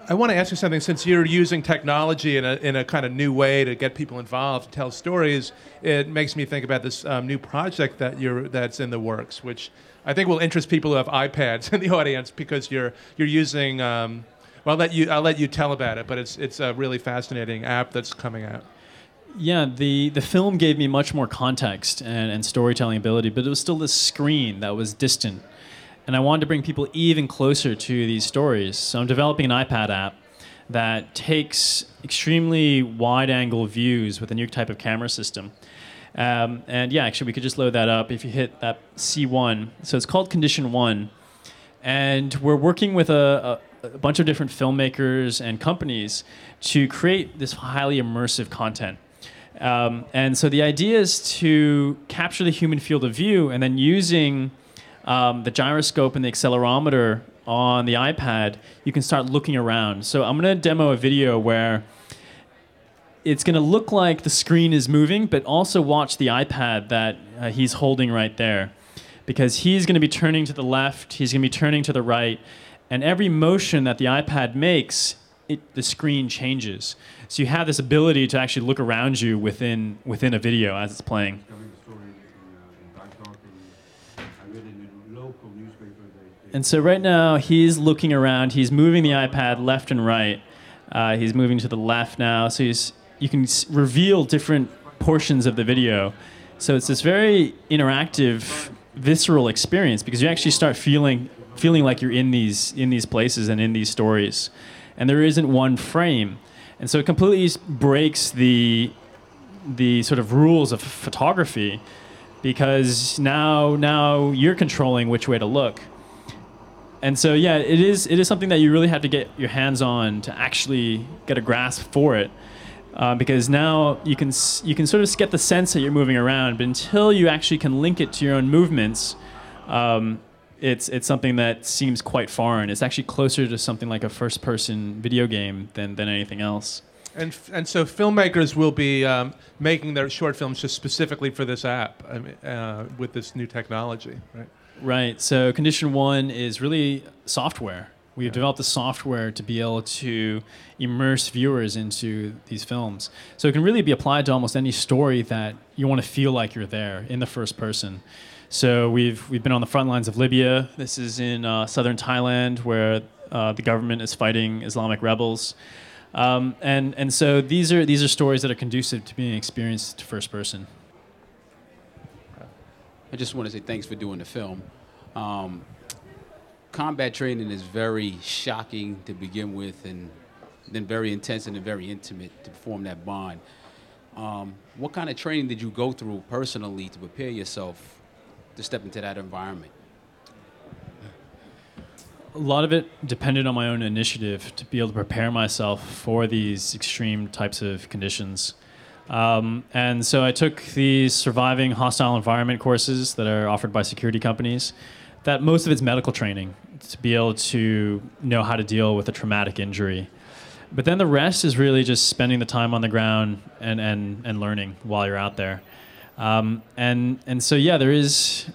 I 0.10 0.14
want 0.14 0.32
to 0.32 0.38
ask 0.38 0.52
you 0.52 0.58
something. 0.58 0.80
Since 0.80 1.06
you're 1.06 1.26
using 1.26 1.62
technology 1.62 2.38
in 2.38 2.46
a, 2.46 2.56
in 2.56 2.78
a 2.78 2.86
kind 2.86 3.06
of 3.06 3.12
new 3.12 3.34
way 3.34 3.66
to 3.66 3.76
get 3.76 3.94
people 3.94 4.20
involved, 4.20 4.66
to 4.66 4.72
tell 4.72 4.90
stories, 4.90 5.52
it 5.82 6.08
makes 6.08 6.38
me 6.38 6.46
think 6.46 6.64
about 6.64 6.82
this 6.82 7.04
um, 7.04 7.28
new 7.28 7.38
project 7.38 7.98
that 7.98 8.18
you're 8.18 8.48
that's 8.48 8.80
in 8.80 8.90
the 8.90 9.00
works, 9.02 9.44
which 9.44 9.70
I 10.06 10.14
think 10.14 10.30
will 10.30 10.40
interest 10.40 10.70
people 10.70 10.92
who 10.92 10.98
have 10.98 11.08
iPads 11.08 11.74
in 11.74 11.82
the 11.82 11.90
audience 11.90 12.32
because 12.32 12.72
you're 12.72 12.94
you're 13.18 13.28
using. 13.28 13.82
Um, 13.82 14.24
well, 14.64 14.74
I'll 14.74 14.80
let 14.80 14.94
you 14.94 15.10
I'll 15.12 15.22
let 15.22 15.40
you 15.40 15.48
tell 15.48 15.74
about 15.74 15.98
it, 15.98 16.08
but 16.08 16.18
it's 16.18 16.38
it's 16.38 16.62
a 16.62 16.74
really 16.74 17.00
fascinating 17.00 17.66
app 17.66 17.92
that's 17.92 18.14
coming 18.14 18.46
out. 18.46 18.64
Yeah, 19.38 19.66
the, 19.66 20.10
the 20.10 20.22
film 20.22 20.58
gave 20.58 20.80
me 20.80 20.88
much 20.88 21.14
more 21.14 21.28
context 21.28 22.02
and, 22.02 22.32
and 22.32 22.44
storytelling 22.44 22.98
ability, 22.98 23.30
but 23.30 23.46
it 23.46 23.50
was 23.50 23.60
still 23.60 23.78
this 23.78 23.94
screen 23.94 24.62
that 24.62 24.76
was 24.76 24.96
distant 24.96 25.44
and 26.08 26.16
I 26.16 26.20
wanted 26.22 26.40
to 26.40 26.46
bring 26.48 26.64
people 26.64 26.88
even 26.94 27.28
closer 27.28 27.76
to 27.76 28.08
these 28.08 28.26
stories. 28.26 28.78
So 28.78 29.00
I'm 29.00 29.08
developing 29.08 29.52
an 29.52 29.66
iPad 29.66 29.90
app 29.90 30.16
that 30.70 31.14
takes 31.14 31.86
extremely 32.04 32.82
wide 32.82 33.30
angle 33.30 33.66
views 33.68 34.22
with 34.22 34.32
a 34.32 34.36
new 34.36 34.48
type 34.48 34.70
of 34.70 34.78
camera 34.78 35.10
system. 35.10 35.52
Um, 36.16 36.64
and 36.68 36.92
yeah, 36.94 37.06
actually, 37.06 37.28
we 37.28 37.34
could 37.34 37.44
just 37.44 37.58
load 37.58 37.74
that 37.74 37.90
up 37.90 38.12
if 38.12 38.24
you 38.24 38.32
hit 38.32 38.60
that 38.62 38.80
C1. 38.96 39.70
So 39.84 39.98
it's 39.98 40.06
called 40.06 40.30
Condition 40.30 40.72
1. 40.72 41.10
And 41.84 42.34
we're 42.36 42.56
working 42.56 42.94
with 42.94 43.10
a, 43.10 43.60
a, 43.84 43.88
a 43.88 43.98
bunch 43.98 44.20
of 44.20 44.26
different 44.26 44.52
filmmakers 44.52 45.42
and 45.42 45.60
companies 45.60 46.24
to 46.62 46.88
create 46.88 47.38
this 47.38 47.54
highly 47.54 48.02
immersive 48.02 48.50
content. 48.50 48.98
Um, 49.60 50.06
and 50.14 50.38
so 50.38 50.50
the 50.50 50.62
idea 50.62 51.00
is 51.00 51.22
to 51.40 51.98
capture 52.08 52.44
the 52.44 52.52
human 52.52 52.80
field 52.80 53.04
of 53.04 53.14
view 53.14 53.50
and 53.50 53.62
then 53.62 53.78
using 53.78 54.52
um, 55.08 55.44
the 55.44 55.52
gyroscope 55.52 56.16
and 56.16 56.24
the 56.24 56.32
accelerometer 56.32 57.22
on 57.48 57.86
the 57.86 57.94
iPad, 57.94 58.58
you 58.84 58.92
can 58.92 59.02
start 59.02 59.28
looking 59.28 59.56
around. 59.56 60.06
So 60.06 60.24
I'm 60.24 60.40
going 60.40 60.56
to 60.56 60.62
demo 60.62 60.90
a 60.90 60.98
video 60.98 61.40
where 61.40 61.84
it's 63.24 63.44
going 63.44 63.56
to 63.56 63.62
look 63.62 63.92
like 63.92 64.24
the 64.24 64.30
screen 64.30 64.74
is 64.74 64.88
moving, 64.88 65.26
but 65.26 65.44
also 65.46 65.82
watch 65.82 66.18
the 66.18 66.28
iPad 66.28 66.90
that 66.90 67.18
uh, 67.40 67.50
he's 67.50 67.74
holding 67.74 68.12
right 68.12 68.36
there. 68.38 68.74
Because 69.26 69.58
he's 69.58 69.86
going 69.86 69.96
to 69.96 70.00
be 70.00 70.08
turning 70.08 70.46
to 70.46 70.54
the 70.54 70.64
left, 70.64 71.14
he's 71.14 71.34
going 71.34 71.42
to 71.42 71.46
be 71.46 71.50
turning 71.50 71.84
to 71.84 71.94
the 71.94 72.02
right, 72.02 72.40
and 72.90 73.04
every 73.04 73.28
motion 73.28 73.84
that 73.84 73.98
the 73.98 74.06
iPad 74.06 74.56
makes, 74.56 75.16
it, 75.50 75.74
the 75.74 75.84
screen 75.84 76.30
changes. 76.30 76.96
So 77.28 77.44
you 77.44 77.48
have 77.48 77.68
this 77.68 77.80
ability 77.80 78.28
to 78.28 78.40
actually 78.40 78.66
look 78.66 78.80
around 78.80 79.20
you 79.20 79.38
within, 79.38 80.00
within 80.06 80.34
a 80.34 80.40
video 80.40 80.78
as 80.78 80.92
it's 80.92 81.02
playing. 81.02 81.44
And 86.54 86.66
so 86.66 86.80
right 86.80 87.02
now 87.02 87.36
he's 87.38 87.78
looking 87.78 88.14
around. 88.14 88.54
He's 88.54 88.72
moving 88.72 89.04
the 89.04 89.12
iPad 89.12 89.64
left 89.64 89.92
and 89.92 90.06
right. 90.06 90.42
Uh, 90.92 91.18
he's 91.18 91.34
moving 91.34 91.58
to 91.60 91.68
the 91.68 91.78
left 91.78 92.18
now. 92.20 92.48
So 92.48 92.64
he's 92.64 92.94
you 93.20 93.30
can 93.30 93.44
s- 93.44 93.70
reveal 93.70 94.24
different 94.24 94.70
portions 95.00 95.46
of 95.46 95.56
the 95.56 95.64
video. 95.64 96.14
So 96.58 96.76
it's 96.76 96.88
this 96.88 97.02
very 97.02 97.54
interactive, 97.70 98.70
visceral 98.96 99.48
experience 99.48 100.02
because 100.04 100.22
you 100.22 100.28
actually 100.28 100.52
start 100.52 100.76
feeling 100.76 101.30
feeling 101.56 101.84
like 101.84 102.02
you're 102.02 102.12
in 102.12 102.32
these 102.32 102.72
in 102.74 102.90
these 102.90 103.06
places 103.06 103.50
and 103.50 103.60
in 103.60 103.74
these 103.74 103.90
stories, 103.90 104.50
and 104.96 105.10
there 105.10 105.24
isn't 105.24 105.52
one 105.52 105.76
frame, 105.76 106.38
and 106.80 106.90
so 106.90 107.00
it 107.00 107.06
completely 107.06 107.60
breaks 107.68 108.32
the 108.32 108.92
the 109.66 110.02
sort 110.04 110.18
of 110.20 110.32
rules 110.34 110.72
of 110.72 110.82
photography 110.82 111.82
because 112.42 113.20
now 113.20 113.76
now 113.76 114.32
you're 114.32 114.56
controlling 114.56 115.10
which 115.10 115.28
way 115.28 115.38
to 115.38 115.46
look 115.46 115.82
and 117.02 117.18
so 117.18 117.34
yeah 117.34 117.58
it 117.58 117.80
is 117.80 118.08
it 118.08 118.20
is 118.20 118.28
something 118.28 118.50
that 118.50 118.58
you 118.58 118.72
really 118.72 118.88
have 118.88 119.02
to 119.02 119.08
get 119.08 119.30
your 119.38 119.50
hands 119.50 119.82
on 119.82 120.22
to 120.22 120.38
actually 120.38 121.06
get 121.26 121.38
a 121.38 121.42
grasp 121.42 121.92
for 121.92 122.16
it. 122.16 122.32
Uh, 122.94 123.14
because 123.14 123.48
now 123.48 124.00
you 124.04 124.16
can 124.16 124.32
you 124.64 124.74
can 124.74 124.88
sort 124.88 125.04
of 125.04 125.18
get 125.18 125.30
the 125.30 125.38
sense 125.38 125.74
that 125.74 125.82
you're 125.82 125.92
moving 125.92 126.18
around 126.18 126.58
but 126.58 126.64
until 126.64 127.14
you 127.14 127.28
actually 127.28 127.60
can 127.60 127.80
link 127.80 128.02
it 128.02 128.12
to 128.12 128.26
your 128.26 128.34
own 128.34 128.50
movements 128.50 129.16
um, 129.68 130.20
it's 130.60 130.90
it's 130.90 131.08
something 131.08 131.36
that 131.36 131.66
seems 131.66 132.02
quite 132.02 132.30
foreign. 132.30 132.70
It's 132.70 132.82
actually 132.82 133.04
closer 133.04 133.48
to 133.48 133.58
something 133.58 133.90
like 133.90 134.04
a 134.04 134.10
first 134.10 134.42
person 134.42 135.02
video 135.02 135.28
game 135.28 135.70
than 135.74 135.96
than 135.96 136.08
anything 136.08 136.42
else. 136.42 136.82
And, 137.16 137.36
and 137.52 137.68
so 137.68 137.84
filmmakers 137.84 138.56
will 138.56 138.72
be 138.72 139.04
um, 139.04 139.34
making 139.60 139.96
their 139.96 140.08
short 140.08 140.36
films 140.36 140.62
just 140.62 140.76
specifically 140.76 141.32
for 141.32 141.46
this 141.46 141.66
app 141.66 142.04
I 142.08 142.20
mean, 142.20 142.36
uh, 142.46 142.88
with 143.00 143.14
this 143.14 143.36
new 143.36 143.48
technology, 143.48 144.20
right? 144.36 144.48
Right. 144.82 145.20
So 145.20 145.52
condition 145.54 145.94
one 145.94 146.30
is 146.30 146.62
really 146.62 147.04
software. 147.26 147.90
We've 148.16 148.32
developed 148.32 148.58
the 148.58 148.64
software 148.64 149.32
to 149.32 149.44
be 149.44 149.62
able 149.62 149.84
to 149.84 150.42
immerse 150.80 151.30
viewers 151.30 151.76
into 151.76 152.36
these 152.48 152.64
films. 152.64 153.12
So 153.38 153.48
it 153.48 153.52
can 153.52 153.62
really 153.62 153.84
be 153.84 153.92
applied 153.92 154.26
to 154.26 154.34
almost 154.34 154.56
any 154.56 154.72
story 154.72 155.22
that 155.24 155.56
you 155.76 155.88
want 155.88 156.02
to 156.02 156.08
feel 156.08 156.32
like 156.32 156.56
you're 156.56 156.66
there 156.66 157.06
in 157.10 157.20
the 157.20 157.28
first 157.28 157.58
person. 157.58 158.02
So 158.50 158.90
we've 158.90 159.30
we've 159.30 159.44
been 159.44 159.52
on 159.52 159.62
the 159.62 159.68
front 159.68 159.90
lines 159.90 160.08
of 160.08 160.18
Libya. 160.18 160.70
This 160.78 160.98
is 160.98 161.20
in 161.20 161.46
uh, 161.46 161.68
southern 161.68 161.98
Thailand 161.98 162.60
where 162.60 163.02
uh, 163.32 163.54
the 163.54 163.62
government 163.62 164.02
is 164.02 164.14
fighting 164.14 164.64
Islamic 164.64 165.02
rebels. 165.02 165.54
Um, 166.14 166.56
and 166.62 166.96
and 166.96 167.14
so 167.14 167.42
these 167.42 167.72
are 167.72 167.86
these 167.86 168.04
are 168.04 168.08
stories 168.08 168.42
that 168.42 168.50
are 168.50 168.56
conducive 168.56 169.06
to 169.06 169.16
being 169.16 169.36
experienced 169.36 170.02
first 170.02 170.32
person. 170.32 170.66
I 173.12 173.16
just 173.16 173.36
want 173.36 173.48
to 173.48 173.52
say 173.52 173.60
thanks 173.60 173.86
for 173.86 173.96
doing 173.96 174.20
the 174.20 174.26
film. 174.26 174.62
Um, 175.16 175.64
combat 176.72 177.14
training 177.14 177.50
is 177.52 177.62
very 177.62 178.18
shocking 178.22 179.02
to 179.06 179.14
begin 179.14 179.54
with, 179.54 179.86
and 179.86 180.10
then 180.72 180.86
very 180.86 181.14
intense 181.14 181.48
and 181.48 181.56
then 181.56 181.64
very 181.64 181.90
intimate 181.90 182.44
to 182.44 182.52
form 182.52 182.84
that 182.84 183.06
bond. 183.06 183.40
Um, 184.18 184.56
what 184.76 184.92
kind 184.94 185.10
of 185.10 185.16
training 185.16 185.48
did 185.48 185.62
you 185.62 185.70
go 185.70 185.92
through 185.92 186.24
personally 186.30 186.90
to 186.90 187.00
prepare 187.00 187.30
yourself 187.30 188.00
to 188.56 188.64
step 188.64 188.84
into 188.84 189.00
that 189.00 189.18
environment? 189.18 189.72
A 192.36 192.38
lot 192.38 192.64
of 192.64 192.74
it 192.74 192.90
depended 193.08 193.48
on 193.48 193.56
my 193.56 193.68
own 193.68 193.82
initiative 193.82 194.56
to 194.58 194.66
be 194.66 194.80
able 194.80 194.90
to 194.90 194.94
prepare 194.94 195.32
myself 195.32 195.88
for 195.88 196.28
these 196.28 196.76
extreme 196.76 197.30
types 197.30 197.62
of 197.62 197.90
conditions. 197.90 198.54
Um, 199.10 199.64
and 199.74 200.06
so 200.06 200.24
I 200.24 200.32
took 200.32 200.62
these 200.74 201.14
surviving 201.14 201.72
hostile 201.72 202.16
environment 202.16 202.60
courses 202.60 203.16
that 203.16 203.28
are 203.28 203.48
offered 203.48 203.72
by 203.72 203.82
security 203.82 204.20
companies. 204.20 204.74
That 205.24 205.42
most 205.42 205.66
of 205.66 205.72
it's 205.72 205.82
medical 205.82 206.14
training 206.14 206.56
to 206.90 206.98
be 207.00 207.16
able 207.16 207.34
to 207.34 208.02
know 208.22 208.44
how 208.44 208.56
to 208.56 208.64
deal 208.64 208.96
with 208.96 209.10
a 209.10 209.12
traumatic 209.12 209.60
injury. 209.60 210.10
But 210.72 210.86
then 210.86 210.98
the 210.98 211.06
rest 211.08 211.46
is 211.46 211.58
really 211.58 211.84
just 211.84 212.10
spending 212.10 212.40
the 212.40 212.46
time 212.46 212.74
on 212.74 212.82
the 212.82 212.90
ground 212.90 213.42
and, 213.60 213.80
and, 213.80 214.26
and 214.26 214.40
learning 214.40 214.76
while 214.84 215.06
you're 215.08 215.18
out 215.18 215.38
there. 215.38 215.62
Um, 216.18 216.62
and, 216.76 217.20
and 217.26 217.42
so, 217.44 217.56
yeah, 217.56 217.78
there 217.78 217.92
is, 217.92 218.50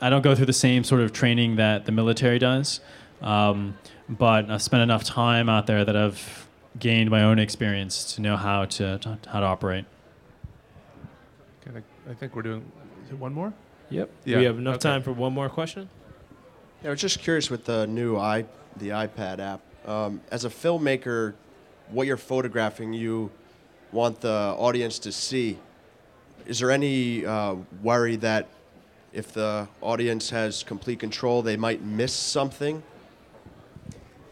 I 0.00 0.10
don't 0.10 0.22
go 0.22 0.34
through 0.34 0.46
the 0.46 0.52
same 0.52 0.84
sort 0.84 1.00
of 1.00 1.12
training 1.12 1.56
that 1.56 1.86
the 1.86 1.92
military 1.92 2.38
does, 2.38 2.80
um, 3.22 3.78
but 4.08 4.50
I've 4.50 4.62
spent 4.62 4.82
enough 4.82 5.04
time 5.04 5.48
out 5.48 5.66
there 5.66 5.84
that 5.84 5.96
I've 5.96 6.46
gained 6.78 7.10
my 7.10 7.22
own 7.22 7.38
experience 7.38 8.14
to 8.14 8.20
know 8.20 8.36
how 8.36 8.64
to, 8.66 8.98
to 8.98 9.18
how 9.28 9.40
to 9.40 9.46
operate. 9.46 9.84
Okay, 12.04 12.10
I 12.10 12.12
I 12.12 12.14
think 12.14 12.36
we're 12.36 12.42
doing 12.42 12.70
is 13.04 13.10
it 13.10 13.18
one 13.18 13.32
more. 13.32 13.52
Yep. 13.90 14.10
Yeah, 14.24 14.38
We 14.38 14.44
have 14.44 14.58
enough 14.58 14.76
okay. 14.76 14.82
time 14.82 15.02
for 15.02 15.12
one 15.12 15.32
more 15.32 15.48
question. 15.48 15.88
Yeah, 16.82 16.88
I 16.88 16.90
was 16.92 17.00
just 17.00 17.20
curious 17.20 17.50
with 17.50 17.64
the 17.64 17.86
new 17.86 18.16
i 18.16 18.44
the 18.76 18.88
iPad 18.88 19.38
app. 19.38 19.60
Um, 19.86 20.20
as 20.30 20.44
a 20.44 20.48
filmmaker, 20.48 21.34
what 21.90 22.06
you're 22.06 22.16
photographing, 22.16 22.92
you 22.92 23.30
want 23.92 24.20
the 24.20 24.54
audience 24.58 24.98
to 25.00 25.12
see. 25.12 25.58
Is 26.46 26.58
there 26.58 26.70
any 26.70 27.24
uh, 27.24 27.56
worry 27.82 28.16
that 28.16 28.48
if 29.12 29.32
the 29.32 29.68
audience 29.80 30.30
has 30.30 30.62
complete 30.64 30.98
control, 30.98 31.40
they 31.42 31.56
might 31.56 31.82
miss 31.82 32.12
something? 32.12 32.82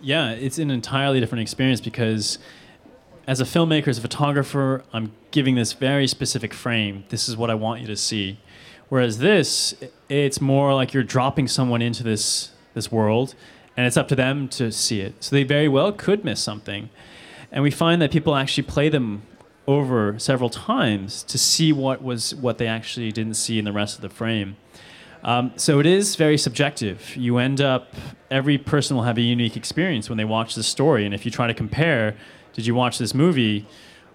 Yeah, 0.01 0.33
it's 0.33 0.59
an 0.59 0.71
entirely 0.71 1.21
different 1.21 1.43
experience 1.43 1.81
because 1.81 2.39
as 3.29 3.41
a 3.41 3.45
filmmaker, 3.45 3.87
as 3.89 3.99
a 3.99 4.01
photographer, 4.01 4.83
I'm 4.93 5.13
giving 5.33 5.55
this 5.57 5.73
very 5.73 6.07
specific 6.07 6.55
frame. 6.55 7.05
This 7.09 7.29
is 7.29 7.37
what 7.37 7.51
I 7.51 7.55
want 7.55 7.81
you 7.81 7.87
to 7.88 7.97
see. 7.97 8.38
Whereas 8.88 9.18
this, 9.18 9.75
it's 10.09 10.40
more 10.40 10.75
like 10.75 10.92
you're 10.92 11.03
dropping 11.03 11.49
someone 11.49 11.83
into 11.83 12.03
this 12.03 12.53
this 12.75 12.90
world, 12.90 13.35
and 13.77 13.87
it's 13.87 13.97
up 13.97 14.09
to 14.09 14.16
them 14.16 14.49
to 14.49 14.73
see 14.73 15.01
it. 15.01 15.14
So 15.21 15.37
they 15.37 15.45
very 15.45 15.68
well 15.68 15.92
could 15.92 16.25
miss 16.25 16.40
something, 16.40 16.88
and 17.51 17.62
we 17.62 17.71
find 17.71 18.01
that 18.01 18.11
people 18.11 18.35
actually 18.35 18.64
play 18.64 18.88
them 18.88 19.23
over 19.66 20.18
several 20.18 20.51
times 20.51 21.23
to 21.25 21.38
see 21.38 21.73
what 21.73 22.03
was 22.03 22.35
what 22.35 22.59
they 22.59 22.66
actually 22.66 23.12
didn't 23.12 23.35
see 23.35 23.59
in 23.59 23.64
the 23.64 23.73
rest 23.73 23.97
of 23.97 24.03
the 24.03 24.09
frame. 24.09 24.57
Um, 25.25 25.53
so 25.57 25.79
it 25.79 25.87
is 25.87 26.16
very 26.16 26.37
subjective. 26.37 27.16
You 27.16 27.38
end 27.38 27.61
up, 27.61 27.95
every 28.31 28.59
person 28.59 28.97
will 28.97 29.05
have 29.05 29.18
a 29.18 29.23
unique 29.23 29.57
experience 29.57 30.09
when 30.09 30.18
they 30.18 30.25
watch 30.25 30.57
the 30.57 30.64
story. 30.64 31.07
And 31.07 31.14
if 31.14 31.25
you 31.25 31.31
try 31.31 31.47
to 31.47 31.55
compare, 31.55 32.16
did 32.55 32.66
you 32.66 32.75
watch 32.75 32.99
this 32.99 33.14
movie? 33.14 33.64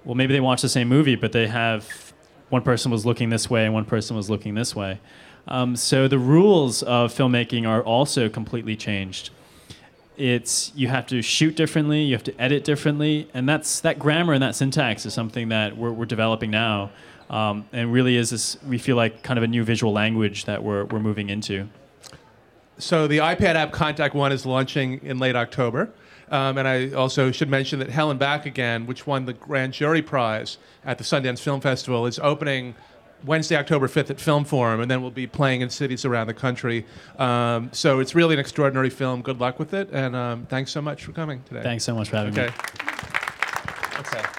Well, 0.08 0.15
maybe 0.15 0.32
they 0.32 0.39
watched 0.39 0.62
the 0.62 0.70
same 0.70 0.88
movie, 0.88 1.15
but 1.15 1.34
they 1.34 1.48
have 1.48 2.13
one 2.48 2.62
person 2.62 2.91
was 2.91 3.06
looking 3.06 3.30
this 3.30 3.50
way 3.50 3.65
and 3.65 3.74
one 3.74 3.84
person 3.84 4.15
was 4.15 4.30
looking 4.30 4.56
this 4.56 4.74
way. 4.74 5.02
Um, 5.50 5.76
so 5.76 6.08
the 6.08 6.17
rules 6.17 6.82
of 6.82 7.13
filmmaking 7.13 7.67
are 7.67 7.84
also 7.84 8.30
completely 8.30 8.78
changed. 8.78 9.32
It's 10.15 10.72
you 10.74 10.88
have 10.88 11.08
to 11.08 11.22
shoot 11.22 11.58
differently, 11.58 12.04
you 12.04 12.15
have 12.15 12.24
to 12.24 12.41
edit 12.41 12.63
differently, 12.63 13.30
and 13.34 13.50
that's 13.50 13.82
that 13.82 14.00
grammar 14.00 14.32
and 14.32 14.41
that 14.41 14.56
syntax 14.56 15.06
is 15.06 15.13
something 15.13 15.50
that 15.50 15.76
we're, 15.76 15.91
we're 15.91 16.06
developing 16.06 16.52
now, 16.52 16.89
um, 17.30 17.65
and 17.74 17.91
really 17.91 18.15
is 18.15 18.30
this 18.30 18.58
we 18.63 18.78
feel 18.78 18.96
like 18.96 19.24
kind 19.24 19.38
of 19.38 19.43
a 19.43 19.48
new 19.48 19.65
visual 19.65 19.91
language 19.91 20.46
that 20.46 20.63
we're 20.63 20.86
we're 20.86 21.02
moving 21.02 21.30
into. 21.30 21.67
So 22.78 23.08
the 23.08 23.17
iPad 23.17 23.56
app 23.56 23.74
Condition 23.74 24.17
One 24.17 24.32
is 24.32 24.46
launching 24.46 25.02
in 25.04 25.20
late 25.20 25.36
October. 25.36 25.91
Um, 26.30 26.58
and 26.58 26.68
I 26.68 26.92
also 26.92 27.32
should 27.32 27.50
mention 27.50 27.80
that 27.80 27.90
Hell 27.90 28.12
and 28.12 28.20
Back 28.20 28.46
Again, 28.46 28.86
which 28.86 29.08
won 29.08 29.26
the 29.26 29.34
Grand 29.34 29.74
Jury 29.74 30.02
Prize 30.02 30.58
at 30.86 30.98
the 30.98 31.04
Sundance 31.04 31.40
Film 31.40 31.62
Festival, 31.62 32.06
is 32.06 32.20
opening 32.20 32.76
Wednesday, 33.26 33.56
October 33.56 33.88
5th 33.88 34.10
at 34.10 34.20
Film 34.20 34.44
Forum, 34.44 34.80
and 34.80 34.92
then 34.92 35.02
we'll 35.02 35.12
be 35.12 35.28
playing 35.28 35.62
in 35.62 35.70
cities 35.70 36.06
around 36.06 36.28
the 36.28 36.34
country. 36.34 36.86
Um, 37.18 37.70
so 37.74 38.00
it's 38.00 38.13
really 38.13 38.34
an 38.34 38.40
extraordinary 38.40 38.90
film. 38.90 39.22
Good 39.22 39.40
luck 39.40 39.58
with 39.58 39.74
it, 39.74 39.90
and 39.92 40.16
um, 40.16 40.46
thanks 40.48 40.72
so 40.72 40.82
much 40.82 41.04
for 41.04 41.12
coming 41.13 41.42
today. 41.44 41.63
Thanks 41.63 41.84
so 41.84 41.96
much 41.96 42.10
for 42.10 42.18
having 42.18 42.34
me. 42.34 42.50
okay. 44.00 44.37